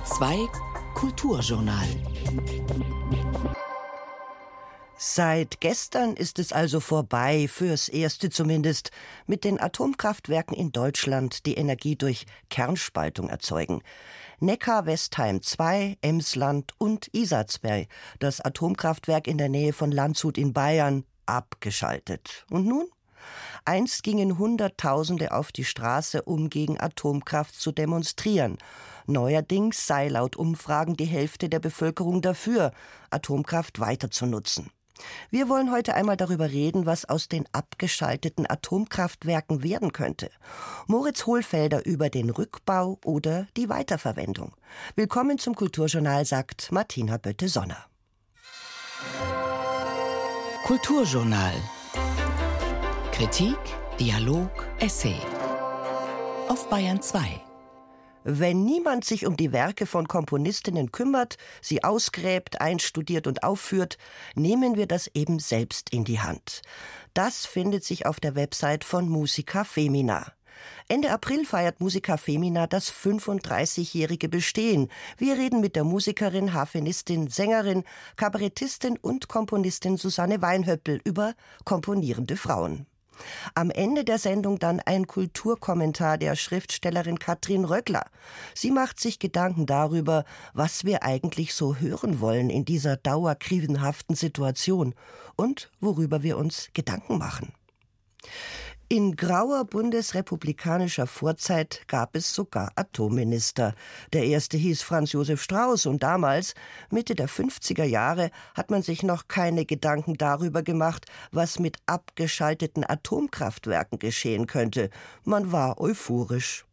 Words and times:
Bayern 0.00 0.04
2 0.04 0.48
Kulturjournal. 0.94 1.86
Seit 4.96 5.60
gestern 5.60 6.14
ist 6.14 6.38
es 6.38 6.52
also 6.52 6.80
vorbei, 6.80 7.48
fürs 7.48 7.88
Erste 7.88 8.30
zumindest, 8.30 8.90
mit 9.26 9.44
den 9.44 9.60
Atomkraftwerken 9.60 10.56
in 10.56 10.72
Deutschland, 10.72 11.44
die 11.46 11.54
Energie 11.54 11.96
durch 11.96 12.26
Kernspaltung 12.48 13.28
erzeugen. 13.28 13.82
Neckar-Westheim 14.40 15.42
2, 15.42 15.98
Emsland 16.00 16.72
und 16.78 17.08
Isatzberg, 17.12 17.88
das 18.18 18.40
Atomkraftwerk 18.40 19.26
in 19.26 19.38
der 19.38 19.48
Nähe 19.48 19.72
von 19.72 19.90
Landshut 19.90 20.38
in 20.38 20.52
Bayern, 20.52 21.04
abgeschaltet. 21.26 22.46
Und 22.50 22.66
nun? 22.66 22.88
Einst 23.64 24.02
gingen 24.02 24.38
Hunderttausende 24.38 25.32
auf 25.32 25.52
die 25.52 25.64
Straße, 25.64 26.22
um 26.22 26.50
gegen 26.50 26.80
Atomkraft 26.80 27.54
zu 27.54 27.72
demonstrieren. 27.72 28.58
Neuerdings 29.06 29.86
sei 29.86 30.08
laut 30.08 30.36
Umfragen 30.36 30.96
die 30.96 31.04
Hälfte 31.04 31.48
der 31.48 31.60
Bevölkerung 31.60 32.22
dafür, 32.22 32.72
Atomkraft 33.10 33.80
weiter 33.80 34.10
zu 34.10 34.26
nutzen. 34.26 34.70
Wir 35.30 35.48
wollen 35.48 35.70
heute 35.70 35.94
einmal 35.94 36.16
darüber 36.16 36.50
reden, 36.50 36.86
was 36.86 37.04
aus 37.04 37.28
den 37.28 37.46
abgeschalteten 37.52 38.48
Atomkraftwerken 38.48 39.62
werden 39.62 39.92
könnte. 39.92 40.30
Moritz 40.86 41.26
Hohlfelder 41.26 41.86
über 41.86 42.10
den 42.10 42.30
Rückbau 42.30 42.98
oder 43.04 43.46
die 43.56 43.68
Weiterverwendung. 43.68 44.52
Willkommen 44.96 45.38
zum 45.38 45.54
Kulturjournal, 45.54 46.24
sagt 46.24 46.72
Martina 46.72 47.16
Bötte-Sonner. 47.16 47.86
Kulturjournal. 50.64 51.54
Kritik, 53.20 53.58
Dialog, 53.98 54.48
Essay. 54.78 55.20
Auf 56.48 56.70
Bayern 56.70 57.02
2. 57.02 57.20
Wenn 58.24 58.64
niemand 58.64 59.04
sich 59.04 59.26
um 59.26 59.36
die 59.36 59.52
Werke 59.52 59.84
von 59.84 60.08
Komponistinnen 60.08 60.90
kümmert, 60.90 61.36
sie 61.60 61.84
ausgräbt, 61.84 62.62
einstudiert 62.62 63.26
und 63.26 63.42
aufführt, 63.42 63.98
nehmen 64.36 64.74
wir 64.76 64.86
das 64.86 65.06
eben 65.12 65.38
selbst 65.38 65.92
in 65.92 66.04
die 66.04 66.20
Hand. 66.20 66.62
Das 67.12 67.44
findet 67.44 67.84
sich 67.84 68.06
auf 68.06 68.20
der 68.20 68.36
Website 68.36 68.84
von 68.84 69.06
Musica 69.06 69.64
Femina. 69.64 70.32
Ende 70.88 71.10
April 71.10 71.44
feiert 71.44 71.78
Musica 71.78 72.16
Femina 72.16 72.66
das 72.66 72.90
35-jährige 72.90 74.30
Bestehen. 74.30 74.88
Wir 75.18 75.36
reden 75.36 75.60
mit 75.60 75.76
der 75.76 75.84
Musikerin, 75.84 76.54
Harfenistin, 76.54 77.28
Sängerin, 77.28 77.84
Kabarettistin 78.16 78.96
und 78.96 79.28
Komponistin 79.28 79.98
Susanne 79.98 80.40
Weinhöppel 80.40 81.02
über 81.04 81.34
komponierende 81.66 82.38
Frauen. 82.38 82.86
Am 83.54 83.70
Ende 83.70 84.04
der 84.04 84.18
Sendung 84.18 84.58
dann 84.58 84.80
ein 84.80 85.06
Kulturkommentar 85.06 86.18
der 86.18 86.36
Schriftstellerin 86.36 87.18
Katrin 87.18 87.64
Röckler. 87.64 88.06
Sie 88.54 88.70
macht 88.70 89.00
sich 89.00 89.18
Gedanken 89.18 89.66
darüber, 89.66 90.24
was 90.52 90.84
wir 90.84 91.02
eigentlich 91.02 91.54
so 91.54 91.76
hören 91.76 92.20
wollen 92.20 92.50
in 92.50 92.64
dieser 92.64 92.96
dauerkrisenhaften 92.96 94.16
Situation 94.16 94.94
und 95.36 95.70
worüber 95.80 96.22
wir 96.22 96.36
uns 96.36 96.70
Gedanken 96.74 97.18
machen. 97.18 97.52
In 98.92 99.14
grauer 99.14 99.66
bundesrepublikanischer 99.66 101.06
Vorzeit 101.06 101.82
gab 101.86 102.16
es 102.16 102.34
sogar 102.34 102.72
Atomminister. 102.74 103.76
Der 104.12 104.24
erste 104.24 104.56
hieß 104.56 104.82
Franz 104.82 105.12
Josef 105.12 105.40
Strauß 105.40 105.86
und 105.86 106.02
damals, 106.02 106.54
Mitte 106.90 107.14
der 107.14 107.28
50er 107.28 107.84
Jahre, 107.84 108.32
hat 108.56 108.72
man 108.72 108.82
sich 108.82 109.04
noch 109.04 109.28
keine 109.28 109.64
Gedanken 109.64 110.14
darüber 110.14 110.64
gemacht, 110.64 111.06
was 111.30 111.60
mit 111.60 111.76
abgeschalteten 111.86 112.82
Atomkraftwerken 112.84 114.00
geschehen 114.00 114.48
könnte. 114.48 114.90
Man 115.22 115.52
war 115.52 115.80
euphorisch. 115.80 116.66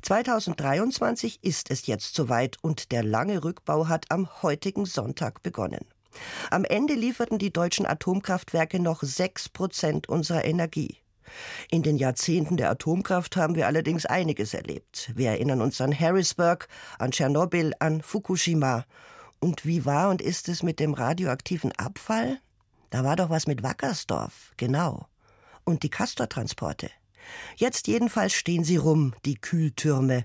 2023 0.00 1.44
ist 1.44 1.70
es 1.70 1.86
jetzt 1.86 2.14
soweit 2.14 2.56
und 2.62 2.90
der 2.90 3.02
lange 3.02 3.44
Rückbau 3.44 3.86
hat 3.86 4.06
am 4.08 4.42
heutigen 4.42 4.86
Sonntag 4.86 5.42
begonnen. 5.42 5.84
Am 6.50 6.64
Ende 6.64 6.94
lieferten 6.94 7.38
die 7.38 7.52
deutschen 7.52 7.84
Atomkraftwerke 7.84 8.80
noch 8.80 9.02
sechs 9.02 9.50
Prozent 9.50 10.08
unserer 10.08 10.46
Energie. 10.46 11.02
In 11.70 11.82
den 11.82 11.96
Jahrzehnten 11.96 12.56
der 12.56 12.70
Atomkraft 12.70 13.36
haben 13.36 13.54
wir 13.54 13.66
allerdings 13.66 14.06
einiges 14.06 14.54
erlebt. 14.54 15.10
Wir 15.14 15.30
erinnern 15.30 15.60
uns 15.60 15.80
an 15.80 15.98
Harrisburg, 15.98 16.68
an 16.98 17.10
Tschernobyl, 17.10 17.72
an 17.78 18.02
Fukushima. 18.02 18.84
Und 19.38 19.64
wie 19.64 19.84
war 19.84 20.10
und 20.10 20.20
ist 20.20 20.48
es 20.48 20.62
mit 20.62 20.80
dem 20.80 20.94
radioaktiven 20.94 21.72
Abfall? 21.72 22.38
Da 22.90 23.04
war 23.04 23.16
doch 23.16 23.30
was 23.30 23.46
mit 23.46 23.62
Wackersdorf, 23.62 24.52
genau. 24.56 25.06
Und 25.64 25.82
die 25.82 25.90
Castortransporte. 25.90 26.90
Jetzt 27.56 27.86
jedenfalls 27.86 28.32
stehen 28.32 28.64
sie 28.64 28.76
rum, 28.76 29.14
die 29.24 29.36
Kühltürme. 29.36 30.24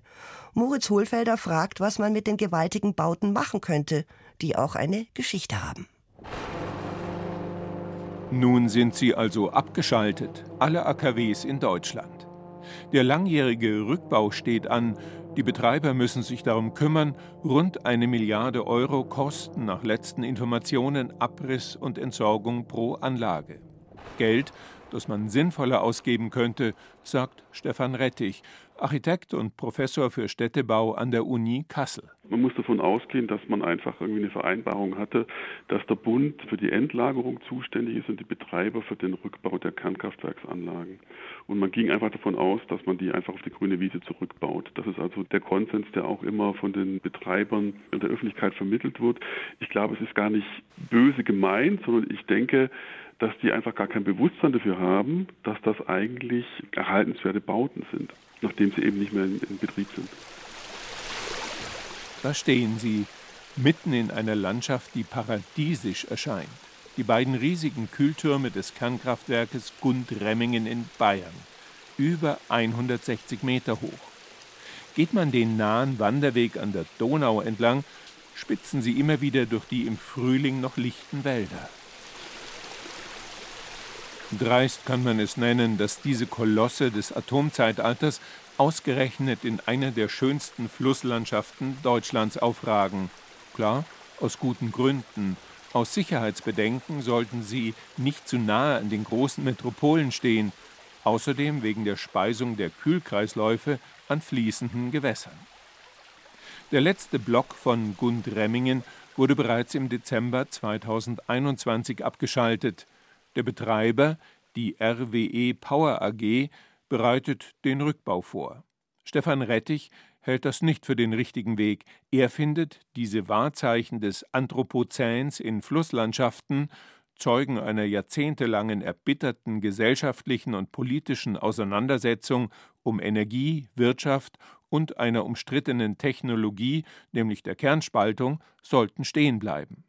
Moritz 0.54 0.90
Hohlfelder 0.90 1.38
fragt, 1.38 1.80
was 1.80 2.00
man 2.00 2.14
mit 2.14 2.28
den 2.28 2.38
gewaltigen 2.38 2.96
Bauten 2.96 3.34
machen 3.34 3.62
könnte, 3.62 4.06
die 4.42 4.56
auch 4.56 4.76
eine 4.76 5.06
Geschichte 5.14 5.64
haben. 5.64 5.88
Nun 8.36 8.68
sind 8.68 8.94
sie 8.96 9.16
also 9.16 9.52
abgeschaltet, 9.52 10.44
alle 10.60 10.86
AKWs 10.86 11.46
in 11.46 11.62
Deutschland. 11.62 12.28
Der 12.92 13.06
langjährige 13.06 13.88
Rückbau 13.88 14.30
steht 14.30 14.68
an. 14.68 14.98
Die 15.38 15.44
Betreiber 15.44 15.94
müssen 15.94 16.22
sich 16.22 16.44
darum 16.44 16.74
kümmern. 16.74 17.16
Rund 17.46 17.86
eine 17.86 18.08
Milliarde 18.08 18.68
Euro 18.68 19.06
kosten 19.06 19.64
nach 19.64 19.86
letzten 19.86 20.24
Informationen 20.24 21.14
Abriss 21.18 21.78
und 21.78 21.98
Entsorgung 21.98 22.68
pro 22.68 22.96
Anlage. 22.96 23.62
Geld, 24.18 24.52
das 24.92 25.08
man 25.08 25.30
sinnvoller 25.30 25.82
ausgeben 25.82 26.30
könnte, 26.30 26.74
sagt 27.04 27.42
Stefan 27.52 27.96
Rettich, 27.96 28.44
Architekt 28.78 29.34
und 29.34 29.56
Professor 29.56 30.12
für 30.12 30.28
Städtebau 30.28 30.94
an 30.94 31.10
der 31.10 31.26
Uni 31.26 31.64
Kassel. 31.70 32.12
Man 32.30 32.42
muss 32.42 32.54
davon 32.56 32.80
ausgehen, 32.80 33.28
dass 33.28 33.42
man 33.48 33.62
einfach 33.62 34.00
irgendwie 34.02 34.22
eine 34.22 34.30
Vereinbarung 34.30 34.98
hatte, 34.98 35.28
dass 35.68 35.86
der 35.88 35.96
Bund 35.96 36.42
für 36.50 36.58
die 36.58 36.72
Endlagerung 36.72 37.40
zuständig 37.48 37.98
ist 37.98 38.10
und 38.10 38.20
die 38.20 38.26
Betreiber 38.26 38.82
für 38.82 38.96
den 38.96 39.14
Rückbau 39.14 39.58
der 39.58 39.72
Kernkraftwerksanlagen. 39.72 41.00
Und 41.48 41.60
man 41.60 41.72
ging 41.72 41.92
einfach 41.92 42.12
davon 42.12 42.36
aus, 42.36 42.62
dass 42.68 42.86
man 42.86 42.98
die 42.98 43.12
einfach 43.12 43.34
auf 43.34 43.42
die 43.42 43.52
grüne 43.52 43.80
Wiese 43.80 44.02
zurückbaut. 44.02 44.72
Das 44.76 44.88
ist 44.88 45.00
also 45.00 45.24
der 45.24 45.40
Konsens, 45.40 45.86
der 45.94 46.06
auch 46.06 46.24
immer 46.24 46.54
von 46.56 46.74
den 46.74 47.00
Betreibern 47.00 47.74
in 47.92 48.00
der 48.00 48.10
Öffentlichkeit 48.10 48.54
vermittelt 48.56 49.02
wird. 49.02 49.20
Ich 49.60 49.70
glaube, 49.70 49.96
es 49.96 50.02
ist 50.02 50.16
gar 50.16 50.30
nicht 50.30 50.48
böse 50.90 51.24
gemeint, 51.24 51.82
sondern 51.86 52.10
ich 52.12 52.26
denke, 52.26 52.70
dass 53.20 53.32
die 53.42 53.52
einfach 53.52 53.76
gar 53.76 53.88
kein 53.88 54.04
Bewusstsein 54.04 54.52
dafür 54.52 54.78
haben, 54.78 55.28
dass 55.44 55.62
das 55.62 55.88
eigentlich 55.88 56.46
erhaltenswerte 56.72 57.40
Bauten 57.40 57.86
sind 57.92 58.12
nachdem 58.42 58.72
sie 58.72 58.84
eben 58.84 59.00
nicht 59.00 59.14
mehr 59.14 59.26
in, 59.26 59.40
in 59.50 59.58
Betrieb 59.58 59.88
sind. 59.96 60.10
Da 62.26 62.34
stehen 62.34 62.80
sie, 62.80 63.06
mitten 63.56 63.94
in 63.94 64.10
einer 64.10 64.34
Landschaft, 64.34 64.96
die 64.96 65.04
paradiesisch 65.04 66.06
erscheint. 66.06 66.50
Die 66.98 67.04
beiden 67.04 67.36
riesigen 67.36 67.88
Kühltürme 67.92 68.50
des 68.50 68.74
Kernkraftwerkes 68.74 69.74
Gundremmingen 69.80 70.66
in 70.66 70.90
Bayern, 70.98 71.36
über 72.00 72.40
160 72.50 73.44
Meter 73.44 73.74
hoch. 73.74 74.08
Geht 74.96 75.14
man 75.14 75.32
den 75.32 75.56
nahen 75.56 76.00
Wanderweg 76.00 76.58
an 76.58 76.74
der 76.74 76.86
Donau 76.98 77.42
entlang, 77.42 77.84
spitzen 78.34 78.82
sie 78.82 79.00
immer 79.00 79.22
wieder 79.22 79.46
durch 79.46 79.66
die 79.66 79.86
im 79.86 79.96
Frühling 79.96 80.62
noch 80.62 80.78
lichten 80.78 81.26
Wälder. 81.26 81.70
Dreist 84.32 84.88
kann 84.88 85.04
man 85.04 85.20
es 85.20 85.38
nennen, 85.38 85.78
dass 85.78 86.02
diese 86.02 86.26
Kolosse 86.26 86.90
des 86.90 87.16
Atomzeitalters 87.16 88.20
ausgerechnet 88.58 89.44
in 89.44 89.60
einer 89.66 89.92
der 89.92 90.10
schönsten 90.10 90.70
Flusslandschaften 90.70 91.78
Deutschlands 91.84 92.38
aufragen. 92.38 93.10
Klar, 93.54 93.86
aus 94.20 94.40
guten 94.40 94.72
Gründen. 94.72 95.38
Aus 95.74 95.94
Sicherheitsbedenken 95.94 97.02
sollten 97.02 97.44
sie 97.44 97.74
nicht 97.98 98.28
zu 98.28 98.38
nahe 98.38 98.78
an 98.78 98.90
den 98.90 99.04
großen 99.04 99.44
Metropolen 99.44 100.12
stehen, 100.12 100.54
außerdem 101.04 101.64
wegen 101.64 101.84
der 101.84 101.98
Speisung 101.98 102.56
der 102.56 102.70
Kühlkreisläufe 102.70 103.80
an 104.08 104.22
fließenden 104.22 104.92
Gewässern. 104.92 105.38
Der 106.72 106.82
letzte 106.82 107.20
Block 107.20 107.54
von 107.54 107.96
Gundremmingen 107.98 108.84
wurde 109.18 109.36
bereits 109.36 109.76
im 109.76 109.90
Dezember 109.90 110.50
2021 110.50 112.04
abgeschaltet. 112.04 112.88
Der 113.36 113.44
Betreiber, 113.44 114.18
die 114.56 114.76
RWE 114.82 115.54
Power 115.54 116.02
AG, 116.02 116.50
bereitet 116.90 117.52
den 117.64 117.82
Rückbau 117.82 118.22
vor. 118.22 118.64
Stefan 119.04 119.42
Rettich 119.42 119.92
hält 120.20 120.46
das 120.46 120.62
nicht 120.62 120.86
für 120.86 120.96
den 120.96 121.14
richtigen 121.14 121.58
Weg. 121.58 121.86
Er 122.12 122.30
findet, 122.30 122.80
diese 122.96 123.28
Wahrzeichen 123.28 124.00
des 124.00 124.26
Anthropozäns 124.34 125.40
in 125.40 125.62
Flusslandschaften, 125.62 126.70
Zeugen 127.18 127.58
einer 127.58 127.86
jahrzehntelangen 127.86 128.82
erbitterten 128.82 129.62
gesellschaftlichen 129.62 130.54
und 130.54 130.72
politischen 130.74 131.38
Auseinandersetzung 131.38 132.52
um 132.84 133.00
Energie, 133.00 133.70
Wirtschaft 133.76 134.38
und 134.70 134.98
einer 134.98 135.26
umstrittenen 135.26 135.98
Technologie, 135.98 136.84
nämlich 137.14 137.42
der 137.42 137.56
Kernspaltung, 137.56 138.44
sollten 138.62 139.06
stehen 139.06 139.40
bleiben. 139.40 139.86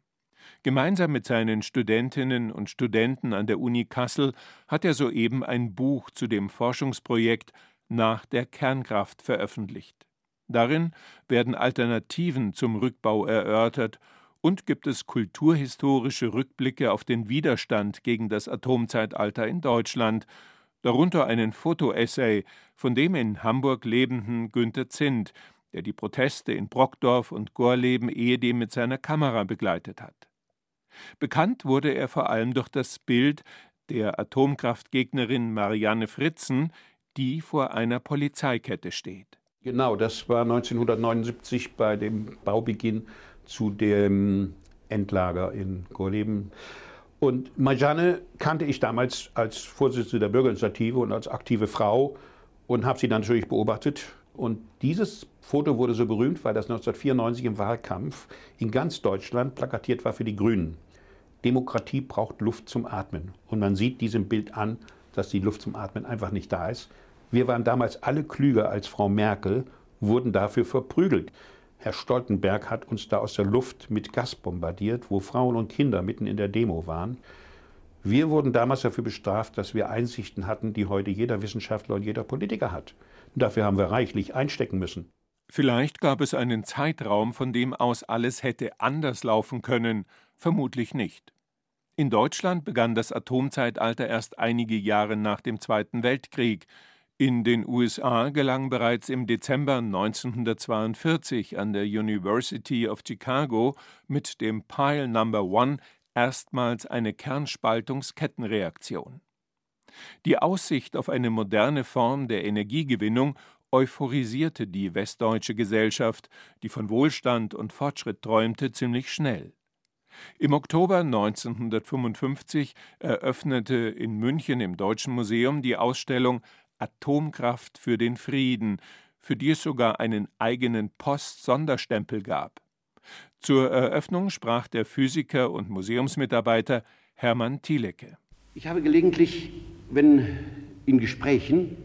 Gemeinsam 0.63 1.11
mit 1.11 1.25
seinen 1.25 1.61
Studentinnen 1.61 2.51
und 2.51 2.69
Studenten 2.69 3.33
an 3.33 3.47
der 3.47 3.59
Uni 3.59 3.85
Kassel 3.85 4.33
hat 4.67 4.85
er 4.85 4.93
soeben 4.93 5.43
ein 5.43 5.75
Buch 5.75 6.09
zu 6.11 6.27
dem 6.27 6.49
Forschungsprojekt 6.49 7.53
nach 7.89 8.25
der 8.25 8.45
Kernkraft 8.45 9.21
veröffentlicht. 9.21 10.05
Darin 10.47 10.91
werden 11.27 11.55
Alternativen 11.55 12.53
zum 12.53 12.77
Rückbau 12.77 13.25
erörtert 13.25 13.99
und 14.41 14.65
gibt 14.65 14.87
es 14.87 15.05
kulturhistorische 15.05 16.33
Rückblicke 16.33 16.91
auf 16.91 17.03
den 17.03 17.27
Widerstand 17.27 18.03
gegen 18.03 18.29
das 18.29 18.47
Atomzeitalter 18.47 19.47
in 19.47 19.61
Deutschland, 19.61 20.25
darunter 20.83 21.25
einen 21.25 21.51
Fotoessay 21.51 22.45
von 22.75 22.95
dem 22.95 23.15
in 23.15 23.43
Hamburg 23.43 23.83
lebenden 23.83 24.51
Günter 24.51 24.89
Zint, 24.89 25.33
der 25.73 25.81
die 25.81 25.93
Proteste 25.93 26.53
in 26.53 26.69
Brockdorf 26.69 27.31
und 27.31 27.53
Gorleben 27.53 28.09
ehedem 28.09 28.59
mit 28.59 28.71
seiner 28.71 28.97
Kamera 28.97 29.43
begleitet 29.43 30.01
hat. 30.01 30.26
Bekannt 31.19 31.65
wurde 31.65 31.93
er 31.93 32.07
vor 32.07 32.29
allem 32.29 32.53
durch 32.53 32.69
das 32.69 32.99
Bild 32.99 33.43
der 33.89 34.19
Atomkraftgegnerin 34.19 35.53
Marianne 35.53 36.07
Fritzen, 36.07 36.71
die 37.15 37.41
vor 37.41 37.73
einer 37.73 37.99
Polizeikette 37.99 38.91
steht. 38.91 39.39
Genau, 39.63 39.95
das 39.95 40.29
war 40.29 40.41
1979 40.41 41.73
bei 41.73 41.95
dem 41.95 42.37
Baubeginn 42.45 43.07
zu 43.45 43.69
dem 43.69 44.53
Endlager 44.89 45.51
in 45.51 45.85
Gorleben. 45.93 46.51
Und 47.19 47.57
Marianne 47.57 48.21
kannte 48.37 48.65
ich 48.65 48.79
damals 48.79 49.31
als 49.33 49.57
Vorsitzende 49.57 50.19
der 50.19 50.29
Bürgerinitiative 50.29 50.99
und 50.99 51.11
als 51.11 51.27
aktive 51.27 51.67
Frau 51.67 52.15
und 52.67 52.85
habe 52.85 52.99
sie 52.99 53.07
dann 53.07 53.21
natürlich 53.21 53.47
beobachtet. 53.47 54.05
Und 54.35 54.59
dieses 54.83 55.25
Foto 55.41 55.77
wurde 55.77 55.95
so 55.95 56.05
berühmt, 56.05 56.45
weil 56.45 56.53
das 56.53 56.65
1994 56.65 57.45
im 57.45 57.57
Wahlkampf 57.57 58.27
in 58.59 58.69
ganz 58.69 59.01
Deutschland 59.01 59.55
plakatiert 59.55 60.05
war 60.05 60.13
für 60.13 60.23
die 60.23 60.35
Grünen. 60.35 60.77
Demokratie 61.45 62.01
braucht 62.01 62.41
Luft 62.41 62.69
zum 62.69 62.85
Atmen. 62.85 63.33
Und 63.47 63.59
man 63.59 63.75
sieht 63.75 64.01
diesem 64.01 64.27
Bild 64.27 64.55
an, 64.55 64.77
dass 65.13 65.29
die 65.29 65.39
Luft 65.39 65.61
zum 65.61 65.75
Atmen 65.75 66.05
einfach 66.05 66.31
nicht 66.31 66.51
da 66.51 66.69
ist. 66.69 66.89
Wir 67.31 67.47
waren 67.47 67.63
damals 67.63 68.03
alle 68.03 68.23
klüger 68.23 68.69
als 68.69 68.87
Frau 68.87 69.09
Merkel, 69.09 69.65
wurden 69.99 70.31
dafür 70.31 70.65
verprügelt. 70.65 71.31
Herr 71.79 71.93
Stoltenberg 71.93 72.69
hat 72.69 72.87
uns 72.87 73.07
da 73.07 73.17
aus 73.17 73.33
der 73.33 73.45
Luft 73.45 73.89
mit 73.89 74.13
Gas 74.13 74.35
bombardiert, 74.35 75.09
wo 75.09 75.19
Frauen 75.19 75.55
und 75.55 75.69
Kinder 75.69 76.01
mitten 76.01 76.27
in 76.27 76.37
der 76.37 76.47
Demo 76.47 76.87
waren. 76.87 77.17
Wir 78.03 78.29
wurden 78.29 78.53
damals 78.53 78.81
dafür 78.81 79.03
bestraft, 79.03 79.57
dass 79.57 79.73
wir 79.73 79.89
Einsichten 79.89 80.47
hatten, 80.47 80.73
die 80.73 80.85
heute 80.85 81.11
jeder 81.11 81.41
Wissenschaftler 81.41 81.95
und 81.95 82.03
jeder 82.03 82.23
Politiker 82.23 82.71
hat. 82.71 82.93
Und 83.35 83.43
dafür 83.43 83.65
haben 83.65 83.77
wir 83.77 83.85
reichlich 83.85 84.33
einstecken 84.33 84.79
müssen. 84.79 85.11
Vielleicht 85.49 86.01
gab 86.01 86.19
es 86.21 86.33
einen 86.33 86.63
Zeitraum, 86.63 87.33
von 87.33 87.53
dem 87.53 87.73
aus 87.73 88.03
alles 88.03 88.43
hätte 88.43 88.79
anders 88.79 89.23
laufen 89.23 89.61
können, 89.61 90.05
vermutlich 90.37 90.93
nicht. 90.93 91.33
In 91.95 92.09
Deutschland 92.09 92.63
begann 92.63 92.93
das 92.93 93.11
Atomzeitalter 93.11 94.07
erst 94.07 94.37
einige 94.37 94.75
Jahre 94.75 95.15
nach 95.15 95.41
dem 95.41 95.59
Zweiten 95.59 96.03
Weltkrieg. 96.03 96.67
In 97.17 97.43
den 97.43 97.67
USA 97.67 98.29
gelang 98.29 98.69
bereits 98.69 99.09
im 99.09 99.25
Dezember 99.25 99.77
1942 99.77 101.57
an 101.57 101.73
der 101.73 101.85
University 101.85 102.87
of 102.87 103.01
Chicago 103.07 103.75
mit 104.07 104.39
dem 104.39 104.61
Pile 104.61 105.07
Number 105.07 105.43
One 105.43 105.77
erstmals 106.13 106.85
eine 106.85 107.13
Kernspaltungskettenreaktion. 107.13 109.21
Die 110.25 110.37
Aussicht 110.37 110.95
auf 110.95 111.09
eine 111.09 111.31
moderne 111.31 111.83
Form 111.83 112.27
der 112.27 112.45
Energiegewinnung 112.45 113.35
euphorisierte 113.71 114.67
die 114.67 114.93
westdeutsche 114.93 115.55
Gesellschaft, 115.55 116.29
die 116.61 116.69
von 116.69 116.89
Wohlstand 116.89 117.55
und 117.55 117.73
Fortschritt 117.73 118.21
träumte, 118.21 118.71
ziemlich 118.71 119.11
schnell. 119.11 119.53
Im 120.39 120.53
Oktober 120.53 120.99
1955 120.99 122.73
eröffnete 122.99 123.75
in 123.75 124.17
München 124.17 124.61
im 124.61 124.77
Deutschen 124.77 125.13
Museum 125.13 125.61
die 125.61 125.75
Ausstellung 125.75 126.41
Atomkraft 126.79 127.77
für 127.77 127.97
den 127.97 128.17
Frieden, 128.17 128.77
für 129.19 129.35
die 129.35 129.51
es 129.51 129.63
sogar 129.63 129.99
einen 129.99 130.27
eigenen 130.37 130.89
Post-Sonderstempel 130.97 132.21
gab. 132.21 132.61
Zur 133.39 133.71
Eröffnung 133.71 134.29
sprach 134.29 134.67
der 134.67 134.85
Physiker 134.85 135.51
und 135.51 135.69
Museumsmitarbeiter 135.69 136.83
Hermann 137.15 137.61
Thielecke. 137.61 138.17
Ich 138.53 138.67
habe 138.67 138.81
gelegentlich, 138.81 139.51
wenn 139.89 140.39
in 140.85 140.99
Gesprächen 140.99 141.77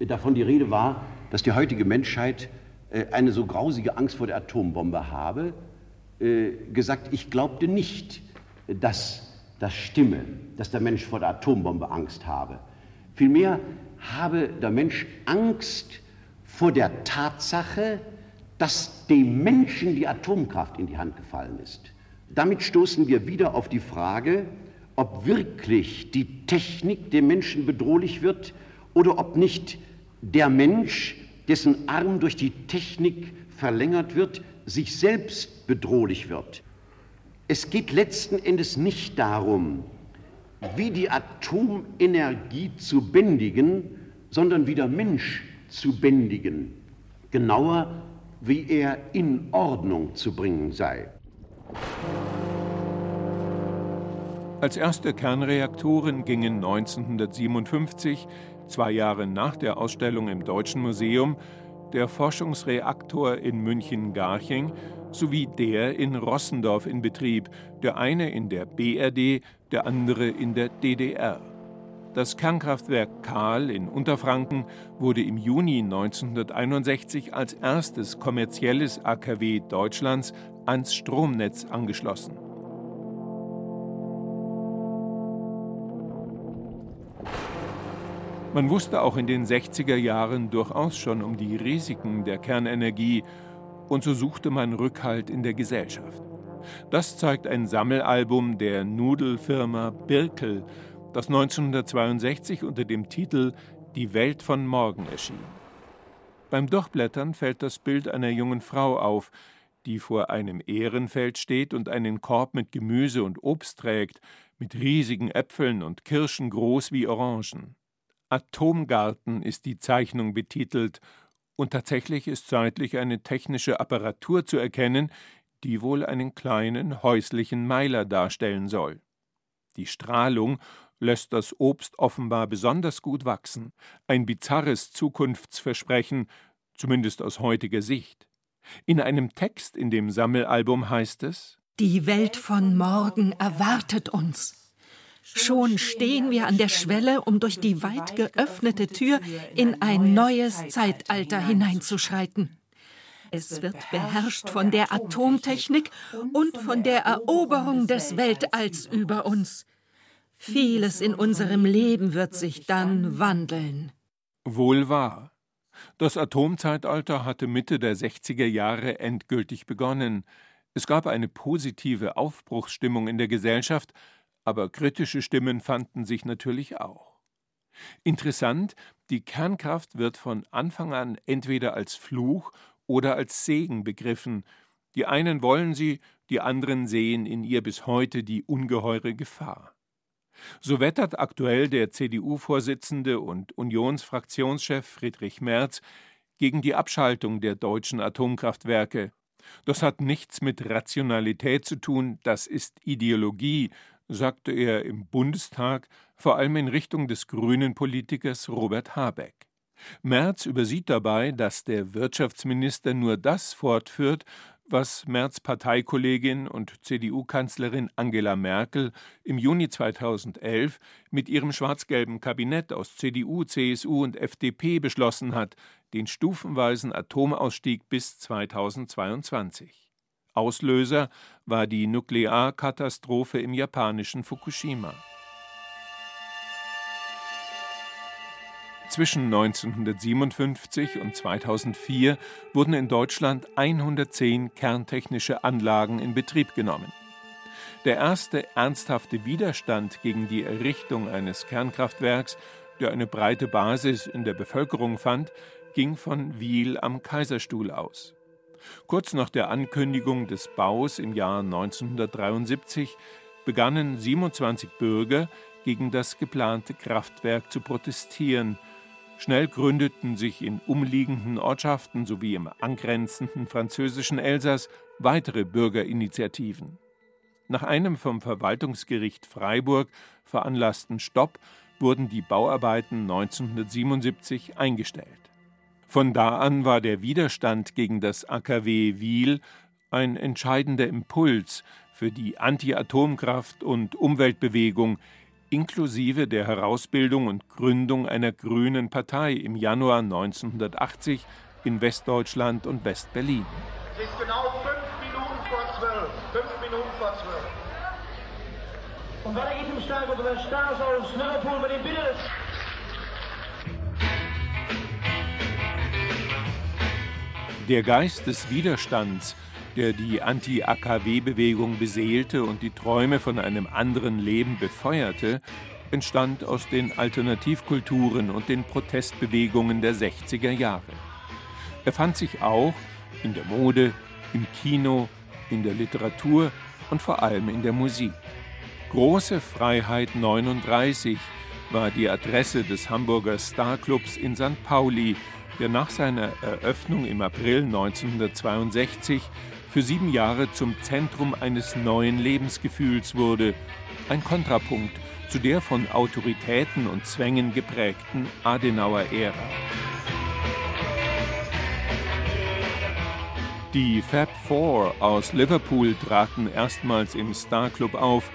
davon 0.00 0.34
die 0.34 0.42
Rede 0.42 0.70
war, 0.70 1.04
dass 1.30 1.42
die 1.42 1.52
heutige 1.52 1.84
Menschheit 1.84 2.48
äh, 2.90 3.06
eine 3.12 3.32
so 3.32 3.46
grausige 3.46 3.96
Angst 3.96 4.16
vor 4.16 4.26
der 4.26 4.36
Atombombe 4.36 5.10
habe, 5.10 5.54
äh, 6.20 6.52
gesagt, 6.72 7.08
ich 7.12 7.30
glaubte 7.30 7.66
nicht, 7.68 8.22
dass 8.66 9.30
das 9.58 9.74
stimme, 9.74 10.24
dass 10.56 10.70
der 10.70 10.80
Mensch 10.80 11.04
vor 11.04 11.20
der 11.20 11.30
Atombombe 11.30 11.90
Angst 11.90 12.26
habe. 12.26 12.58
Vielmehr 13.14 13.60
habe 13.98 14.48
der 14.48 14.70
Mensch 14.70 15.06
Angst 15.26 16.00
vor 16.44 16.72
der 16.72 17.04
Tatsache, 17.04 18.00
dass 18.58 19.06
dem 19.06 19.42
Menschen 19.42 19.96
die 19.96 20.06
Atomkraft 20.06 20.78
in 20.78 20.86
die 20.86 20.98
Hand 20.98 21.16
gefallen 21.16 21.58
ist. 21.62 21.92
Damit 22.28 22.62
stoßen 22.62 23.08
wir 23.08 23.26
wieder 23.26 23.54
auf 23.54 23.68
die 23.68 23.80
Frage, 23.80 24.46
ob 24.96 25.26
wirklich 25.26 26.10
die 26.10 26.46
Technik 26.46 27.10
dem 27.10 27.26
Menschen 27.26 27.66
bedrohlich 27.66 28.22
wird 28.22 28.52
oder 28.94 29.18
ob 29.18 29.36
nicht 29.36 29.78
der 30.20 30.48
Mensch, 30.48 31.16
dessen 31.48 31.88
Arm 31.88 32.20
durch 32.20 32.36
die 32.36 32.50
Technik 32.50 33.32
verlängert 33.48 34.14
wird, 34.14 34.42
sich 34.70 34.96
selbst 34.96 35.66
bedrohlich 35.66 36.28
wird. 36.28 36.62
Es 37.48 37.68
geht 37.68 37.92
letzten 37.92 38.38
Endes 38.38 38.76
nicht 38.76 39.18
darum, 39.18 39.82
wie 40.76 40.90
die 40.90 41.10
Atomenergie 41.10 42.70
zu 42.76 43.10
bändigen, 43.10 43.82
sondern 44.30 44.66
wie 44.66 44.74
der 44.76 44.86
Mensch 44.86 45.42
zu 45.68 45.98
bändigen. 45.98 46.72
Genauer, 47.30 48.02
wie 48.40 48.68
er 48.68 48.98
in 49.12 49.48
Ordnung 49.52 50.14
zu 50.14 50.34
bringen 50.34 50.72
sei. 50.72 51.08
Als 54.60 54.76
erste 54.76 55.14
Kernreaktoren 55.14 56.24
gingen 56.24 56.56
1957, 56.56 58.28
zwei 58.66 58.90
Jahre 58.90 59.26
nach 59.26 59.56
der 59.56 59.78
Ausstellung 59.78 60.28
im 60.28 60.44
Deutschen 60.44 60.82
Museum, 60.82 61.36
der 61.92 62.08
Forschungsreaktor 62.08 63.38
in 63.38 63.58
München-Garching 63.58 64.72
sowie 65.12 65.48
der 65.58 65.98
in 65.98 66.14
Rossendorf 66.16 66.86
in 66.86 67.02
Betrieb, 67.02 67.50
der 67.82 67.96
eine 67.96 68.30
in 68.30 68.48
der 68.48 68.66
BRD, 68.66 69.42
der 69.72 69.86
andere 69.86 70.28
in 70.28 70.54
der 70.54 70.68
DDR. 70.68 71.40
Das 72.14 72.36
Kernkraftwerk 72.36 73.22
Kahl 73.22 73.70
in 73.70 73.88
Unterfranken 73.88 74.64
wurde 74.98 75.22
im 75.22 75.36
Juni 75.36 75.78
1961 75.78 77.34
als 77.34 77.52
erstes 77.54 78.18
kommerzielles 78.18 79.04
AKW 79.04 79.60
Deutschlands 79.68 80.32
ans 80.66 80.92
Stromnetz 80.92 81.66
angeschlossen. 81.66 82.49
Man 88.52 88.68
wusste 88.68 89.02
auch 89.02 89.16
in 89.16 89.28
den 89.28 89.44
60er 89.44 89.94
Jahren 89.94 90.50
durchaus 90.50 90.96
schon 90.96 91.22
um 91.22 91.36
die 91.36 91.54
Risiken 91.54 92.24
der 92.24 92.38
Kernenergie 92.38 93.22
und 93.88 94.02
so 94.02 94.12
suchte 94.12 94.50
man 94.50 94.72
Rückhalt 94.72 95.30
in 95.30 95.44
der 95.44 95.54
Gesellschaft. 95.54 96.20
Das 96.90 97.16
zeigt 97.16 97.46
ein 97.46 97.68
Sammelalbum 97.68 98.58
der 98.58 98.82
Nudelfirma 98.82 99.90
Birkel, 99.90 100.64
das 101.12 101.28
1962 101.28 102.64
unter 102.64 102.84
dem 102.84 103.08
Titel 103.08 103.52
Die 103.94 104.14
Welt 104.14 104.42
von 104.42 104.66
morgen 104.66 105.06
erschien. 105.06 105.38
Beim 106.50 106.68
Durchblättern 106.68 107.34
fällt 107.34 107.62
das 107.62 107.78
Bild 107.78 108.08
einer 108.08 108.30
jungen 108.30 108.60
Frau 108.60 108.98
auf, 108.98 109.30
die 109.86 110.00
vor 110.00 110.28
einem 110.30 110.60
Ehrenfeld 110.66 111.38
steht 111.38 111.72
und 111.72 111.88
einen 111.88 112.20
Korb 112.20 112.54
mit 112.54 112.72
Gemüse 112.72 113.22
und 113.22 113.42
Obst 113.44 113.78
trägt, 113.78 114.20
mit 114.58 114.74
riesigen 114.74 115.30
Äpfeln 115.30 115.84
und 115.84 116.04
Kirschen 116.04 116.50
groß 116.50 116.90
wie 116.90 117.06
Orangen. 117.06 117.76
Atomgarten 118.30 119.42
ist 119.42 119.64
die 119.66 119.78
Zeichnung 119.78 120.32
betitelt, 120.34 121.00
und 121.56 121.72
tatsächlich 121.72 122.26
ist 122.26 122.48
seitlich 122.48 122.96
eine 122.96 123.22
technische 123.22 123.80
Apparatur 123.80 124.46
zu 124.46 124.56
erkennen, 124.56 125.12
die 125.62 125.82
wohl 125.82 126.06
einen 126.06 126.34
kleinen 126.34 127.02
häuslichen 127.02 127.66
Meiler 127.66 128.06
darstellen 128.06 128.66
soll. 128.66 129.02
Die 129.76 129.86
Strahlung 129.86 130.58
lässt 131.00 131.34
das 131.34 131.54
Obst 131.58 131.98
offenbar 131.98 132.46
besonders 132.46 133.02
gut 133.02 133.26
wachsen, 133.26 133.72
ein 134.06 134.24
bizarres 134.24 134.90
Zukunftsversprechen, 134.90 136.28
zumindest 136.74 137.20
aus 137.20 137.40
heutiger 137.40 137.82
Sicht. 137.82 138.26
In 138.86 139.00
einem 139.00 139.34
Text 139.34 139.76
in 139.76 139.90
dem 139.90 140.10
Sammelalbum 140.10 140.88
heißt 140.88 141.22
es 141.24 141.58
Die 141.78 142.06
Welt 142.06 142.36
von 142.36 142.76
morgen 142.76 143.32
erwartet 143.32 144.08
uns. 144.08 144.59
Schon 145.34 145.78
stehen 145.78 146.30
wir 146.30 146.46
an 146.46 146.58
der 146.58 146.68
Schwelle, 146.68 147.22
um 147.22 147.40
durch 147.40 147.60
die 147.60 147.82
weit 147.82 148.16
geöffnete 148.16 148.86
Tür 148.88 149.20
in 149.54 149.80
ein 149.80 150.14
neues 150.14 150.68
Zeitalter 150.68 151.38
hineinzuschreiten. 151.38 152.56
Es 153.30 153.62
wird 153.62 153.76
beherrscht 153.90 154.48
von 154.48 154.70
der 154.70 154.92
Atomtechnik 154.92 155.90
und 156.32 156.58
von 156.58 156.82
der 156.82 157.04
Eroberung 157.04 157.86
des 157.86 158.16
Weltalls 158.16 158.86
über 158.86 159.24
uns. 159.24 159.66
Vieles 160.36 161.00
in 161.00 161.14
unserem 161.14 161.64
Leben 161.64 162.14
wird 162.14 162.34
sich 162.34 162.66
dann 162.66 163.18
wandeln. 163.18 163.92
Wohl 164.44 164.88
wahr. 164.88 165.32
Das 165.98 166.16
Atomzeitalter 166.16 167.24
hatte 167.24 167.46
Mitte 167.46 167.78
der 167.78 167.94
60er 167.94 168.46
Jahre 168.46 168.98
endgültig 168.98 169.66
begonnen. 169.66 170.24
Es 170.74 170.86
gab 170.86 171.06
eine 171.06 171.28
positive 171.28 172.16
Aufbruchsstimmung 172.16 173.06
in 173.06 173.18
der 173.18 173.28
Gesellschaft, 173.28 173.92
aber 174.44 174.68
kritische 174.70 175.22
Stimmen 175.22 175.60
fanden 175.60 176.04
sich 176.04 176.24
natürlich 176.24 176.80
auch. 176.80 177.18
Interessant, 178.02 178.74
die 179.10 179.20
Kernkraft 179.20 179.96
wird 179.98 180.16
von 180.16 180.46
Anfang 180.50 180.92
an 180.92 181.18
entweder 181.26 181.74
als 181.74 181.94
Fluch 181.94 182.52
oder 182.86 183.16
als 183.16 183.44
Segen 183.44 183.84
begriffen. 183.84 184.44
Die 184.94 185.06
einen 185.06 185.42
wollen 185.42 185.74
sie, 185.74 186.00
die 186.30 186.40
anderen 186.40 186.86
sehen 186.86 187.26
in 187.26 187.44
ihr 187.44 187.62
bis 187.62 187.86
heute 187.86 188.24
die 188.24 188.42
ungeheure 188.44 189.14
Gefahr. 189.14 189.74
So 190.60 190.80
wettert 190.80 191.18
aktuell 191.18 191.68
der 191.68 191.90
CDU-Vorsitzende 191.90 193.20
und 193.20 193.52
Unionsfraktionschef 193.52 194.86
Friedrich 194.86 195.40
Merz 195.40 195.80
gegen 196.38 196.62
die 196.62 196.74
Abschaltung 196.74 197.40
der 197.40 197.54
deutschen 197.54 198.00
Atomkraftwerke. 198.00 199.12
Das 199.64 199.82
hat 199.82 200.00
nichts 200.00 200.40
mit 200.40 200.68
Rationalität 200.68 201.64
zu 201.64 201.76
tun, 201.76 202.18
das 202.22 202.46
ist 202.46 202.78
Ideologie, 202.84 203.70
sagte 204.10 204.52
er 204.52 204.84
im 204.84 205.06
Bundestag, 205.06 205.88
vor 206.16 206.36
allem 206.36 206.56
in 206.56 206.68
Richtung 206.68 207.08
des 207.08 207.26
grünen 207.26 207.74
Politikers 207.74 208.48
Robert 208.48 208.96
Habeck. 208.96 209.46
Merz 210.02 210.44
übersieht 210.46 210.90
dabei, 210.90 211.32
dass 211.32 211.64
der 211.64 211.94
Wirtschaftsminister 211.94 212.92
nur 212.92 213.16
das 213.16 213.54
fortführt, 213.54 214.24
was 214.66 215.06
Merz 215.06 215.40
Parteikollegin 215.40 216.46
und 216.46 216.84
CDU-Kanzlerin 216.84 217.90
Angela 217.96 218.36
Merkel 218.36 218.92
im 219.24 219.38
Juni 219.38 219.68
2011 219.68 220.78
mit 221.10 221.28
ihrem 221.28 221.52
schwarz-gelben 221.52 222.20
Kabinett 222.20 222.72
aus 222.72 222.96
CDU, 222.96 223.44
CSU 223.44 224.04
und 224.04 224.16
FDP 224.16 224.78
beschlossen 224.78 225.34
hat, 225.34 225.56
den 225.92 226.06
stufenweisen 226.06 226.92
Atomausstieg 226.92 227.88
bis 227.88 228.18
2022. 228.20 229.89
Auslöser 230.34 231.10
war 231.46 231.66
die 231.66 231.86
Nuklearkatastrophe 231.86 233.38
im 233.38 233.54
japanischen 233.54 234.24
Fukushima. 234.24 234.94
Zwischen 238.90 239.26
1957 239.26 241.00
und 241.00 241.14
2004 241.14 242.18
wurden 242.52 242.74
in 242.74 242.88
Deutschland 242.88 243.46
110 243.56 244.54
kerntechnische 244.54 245.44
Anlagen 245.44 246.00
in 246.00 246.12
Betrieb 246.12 246.54
genommen. 246.56 246.92
Der 247.84 247.96
erste 247.96 248.48
ernsthafte 248.56 249.24
Widerstand 249.24 250.02
gegen 250.02 250.26
die 250.26 250.42
Errichtung 250.42 251.08
eines 251.08 251.46
Kernkraftwerks, 251.46 252.36
der 252.80 252.90
eine 252.90 253.06
breite 253.06 253.46
Basis 253.46 254.08
in 254.08 254.24
der 254.24 254.34
Bevölkerung 254.34 254.98
fand, 254.98 255.32
ging 255.74 255.96
von 255.96 256.40
Wiel 256.40 256.76
am 256.78 257.00
Kaiserstuhl 257.02 257.70
aus. 257.70 258.14
Kurz 258.86 259.12
nach 259.12 259.30
der 259.30 259.50
Ankündigung 259.50 260.26
des 260.26 260.48
Baus 260.56 260.98
im 260.98 261.14
Jahr 261.14 261.40
1973 261.40 262.96
begannen 263.44 263.98
27 263.98 264.70
Bürger 264.78 265.28
gegen 265.64 265.90
das 265.90 266.18
geplante 266.18 266.74
Kraftwerk 266.74 267.50
zu 267.52 267.60
protestieren– 267.60 268.58
Schnell 269.20 269.48
gründeten 269.48 270.16
sich 270.16 270.40
in 270.40 270.62
umliegenden 270.66 271.36
Ortschaften 271.36 272.06
sowie 272.06 272.36
im 272.36 272.48
angrenzenden 272.62 273.46
französischen 273.46 274.18
Elsass 274.18 274.70
weitere 274.98 275.44
Bürgerinitiativen. 275.44 276.78
Nach 277.46 277.62
einem 277.62 277.98
vom 277.98 278.22
Verwaltungsgericht 278.22 279.26
Freiburg 279.26 279.90
veranlassten 280.24 281.00
Stopp 281.00 281.38
wurden 281.78 282.08
die 282.08 282.22
Bauarbeiten 282.22 283.02
1977 283.02 284.56
eingestellt. 284.56 285.29
Von 285.90 286.12
da 286.12 286.38
an 286.38 286.64
war 286.64 286.80
der 286.80 287.02
Widerstand 287.02 287.74
gegen 287.74 288.00
das 288.00 288.24
AKW 288.24 289.00
Wiel 289.00 289.40
ein 289.90 290.16
entscheidender 290.16 290.86
Impuls 290.86 291.64
für 291.92 292.12
die 292.12 292.38
Anti-Atomkraft- 292.38 293.64
und 293.64 293.96
Umweltbewegung, 293.96 295.00
inklusive 295.50 296.28
der 296.28 296.46
Herausbildung 296.46 297.26
und 297.26 297.48
Gründung 297.48 298.06
einer 298.06 298.30
grünen 298.30 298.88
Partei 298.88 299.32
im 299.32 299.56
Januar 299.56 299.98
1980 299.98 301.26
in 301.64 301.80
Westdeutschland 301.80 302.68
und 302.68 302.84
Westberlin. 302.84 303.44
Es 303.96 304.04
ist 304.04 304.16
genau 304.16 304.44
fünf 304.62 304.86
Minuten 305.02 305.40
vor 305.50 305.64
zwölf. 305.76 306.10
Fünf 306.30 306.70
Minuten 306.70 306.90
vor 307.00 307.14
zwölf. 307.14 307.46
Und 309.24 309.34
wer 309.34 309.58
geht 309.58 309.76
im 309.76 309.82
Steig 309.82 310.08
oder 310.08 310.22
wer 310.22 310.38
Stars 310.38 310.80
aus 310.80 311.12
Liverpool 311.16 311.58
mit 311.58 311.72
dem 311.72 311.82
Bitte? 311.82 312.14
Der 317.70 317.84
Geist 317.84 318.26
des 318.26 318.50
Widerstands 318.50 319.36
der 319.76 319.92
die 319.92 320.20
Anti-AKW-Bewegung 320.20 321.78
beseelte 321.78 322.42
und 322.42 322.62
die 322.62 322.70
Träume 322.70 323.20
von 323.20 323.38
einem 323.38 323.68
anderen 323.68 324.18
Leben 324.18 324.58
befeuerte, 324.58 325.40
entstand 325.92 326.42
aus 326.42 326.68
den 326.68 326.98
Alternativkulturen 326.98 328.30
und 328.30 328.48
den 328.48 328.64
Protestbewegungen 328.64 329.80
der 329.80 329.94
60er 329.94 330.50
Jahre. 330.50 330.82
Er 331.84 331.92
fand 331.92 332.16
sich 332.16 332.42
auch 332.42 332.74
in 333.22 333.34
der 333.34 333.44
Mode, 333.44 333.92
im 334.34 334.48
Kino, 334.60 335.08
in 335.48 335.62
der 335.62 335.74
Literatur 335.74 336.50
und 336.90 337.00
vor 337.00 337.22
allem 337.22 337.48
in 337.48 337.62
der 337.62 337.72
Musik. 337.72 338.12
Große 338.90 339.40
Freiheit 339.40 340.16
39 340.16 341.16
war 341.70 341.92
die 341.92 342.08
Adresse 342.08 342.64
des 342.64 342.90
Hamburger 342.90 343.38
Starclubs 343.38 344.16
in 344.16 344.34
St. 344.34 344.60
Pauli, 344.64 345.14
der 345.60 345.68
nach 345.68 345.90
seiner 345.90 346.32
Eröffnung 346.42 347.04
im 347.04 347.20
April 347.20 347.64
1962 347.64 349.22
für 349.70 349.82
sieben 349.82 350.12
Jahre 350.12 350.50
zum 350.52 350.74
Zentrum 350.82 351.34
eines 351.38 351.76
neuen 351.76 352.18
Lebensgefühls 352.18 353.14
wurde, 353.14 353.54
ein 354.08 354.24
Kontrapunkt 354.24 354.96
zu 355.28 355.38
der 355.38 355.60
von 355.60 355.86
Autoritäten 355.92 356.88
und 356.88 357.06
Zwängen 357.06 357.54
geprägten 357.54 358.26
Adenauer-Ära. 358.42 359.34
Die 363.72 364.02
Fab 364.02 364.28
Four 364.48 364.94
aus 364.98 365.32
Liverpool 365.32 365.94
traten 365.94 366.50
erstmals 366.52 367.14
im 367.14 367.32
Star 367.34 367.70
Club 367.70 367.94
auf, 367.94 368.28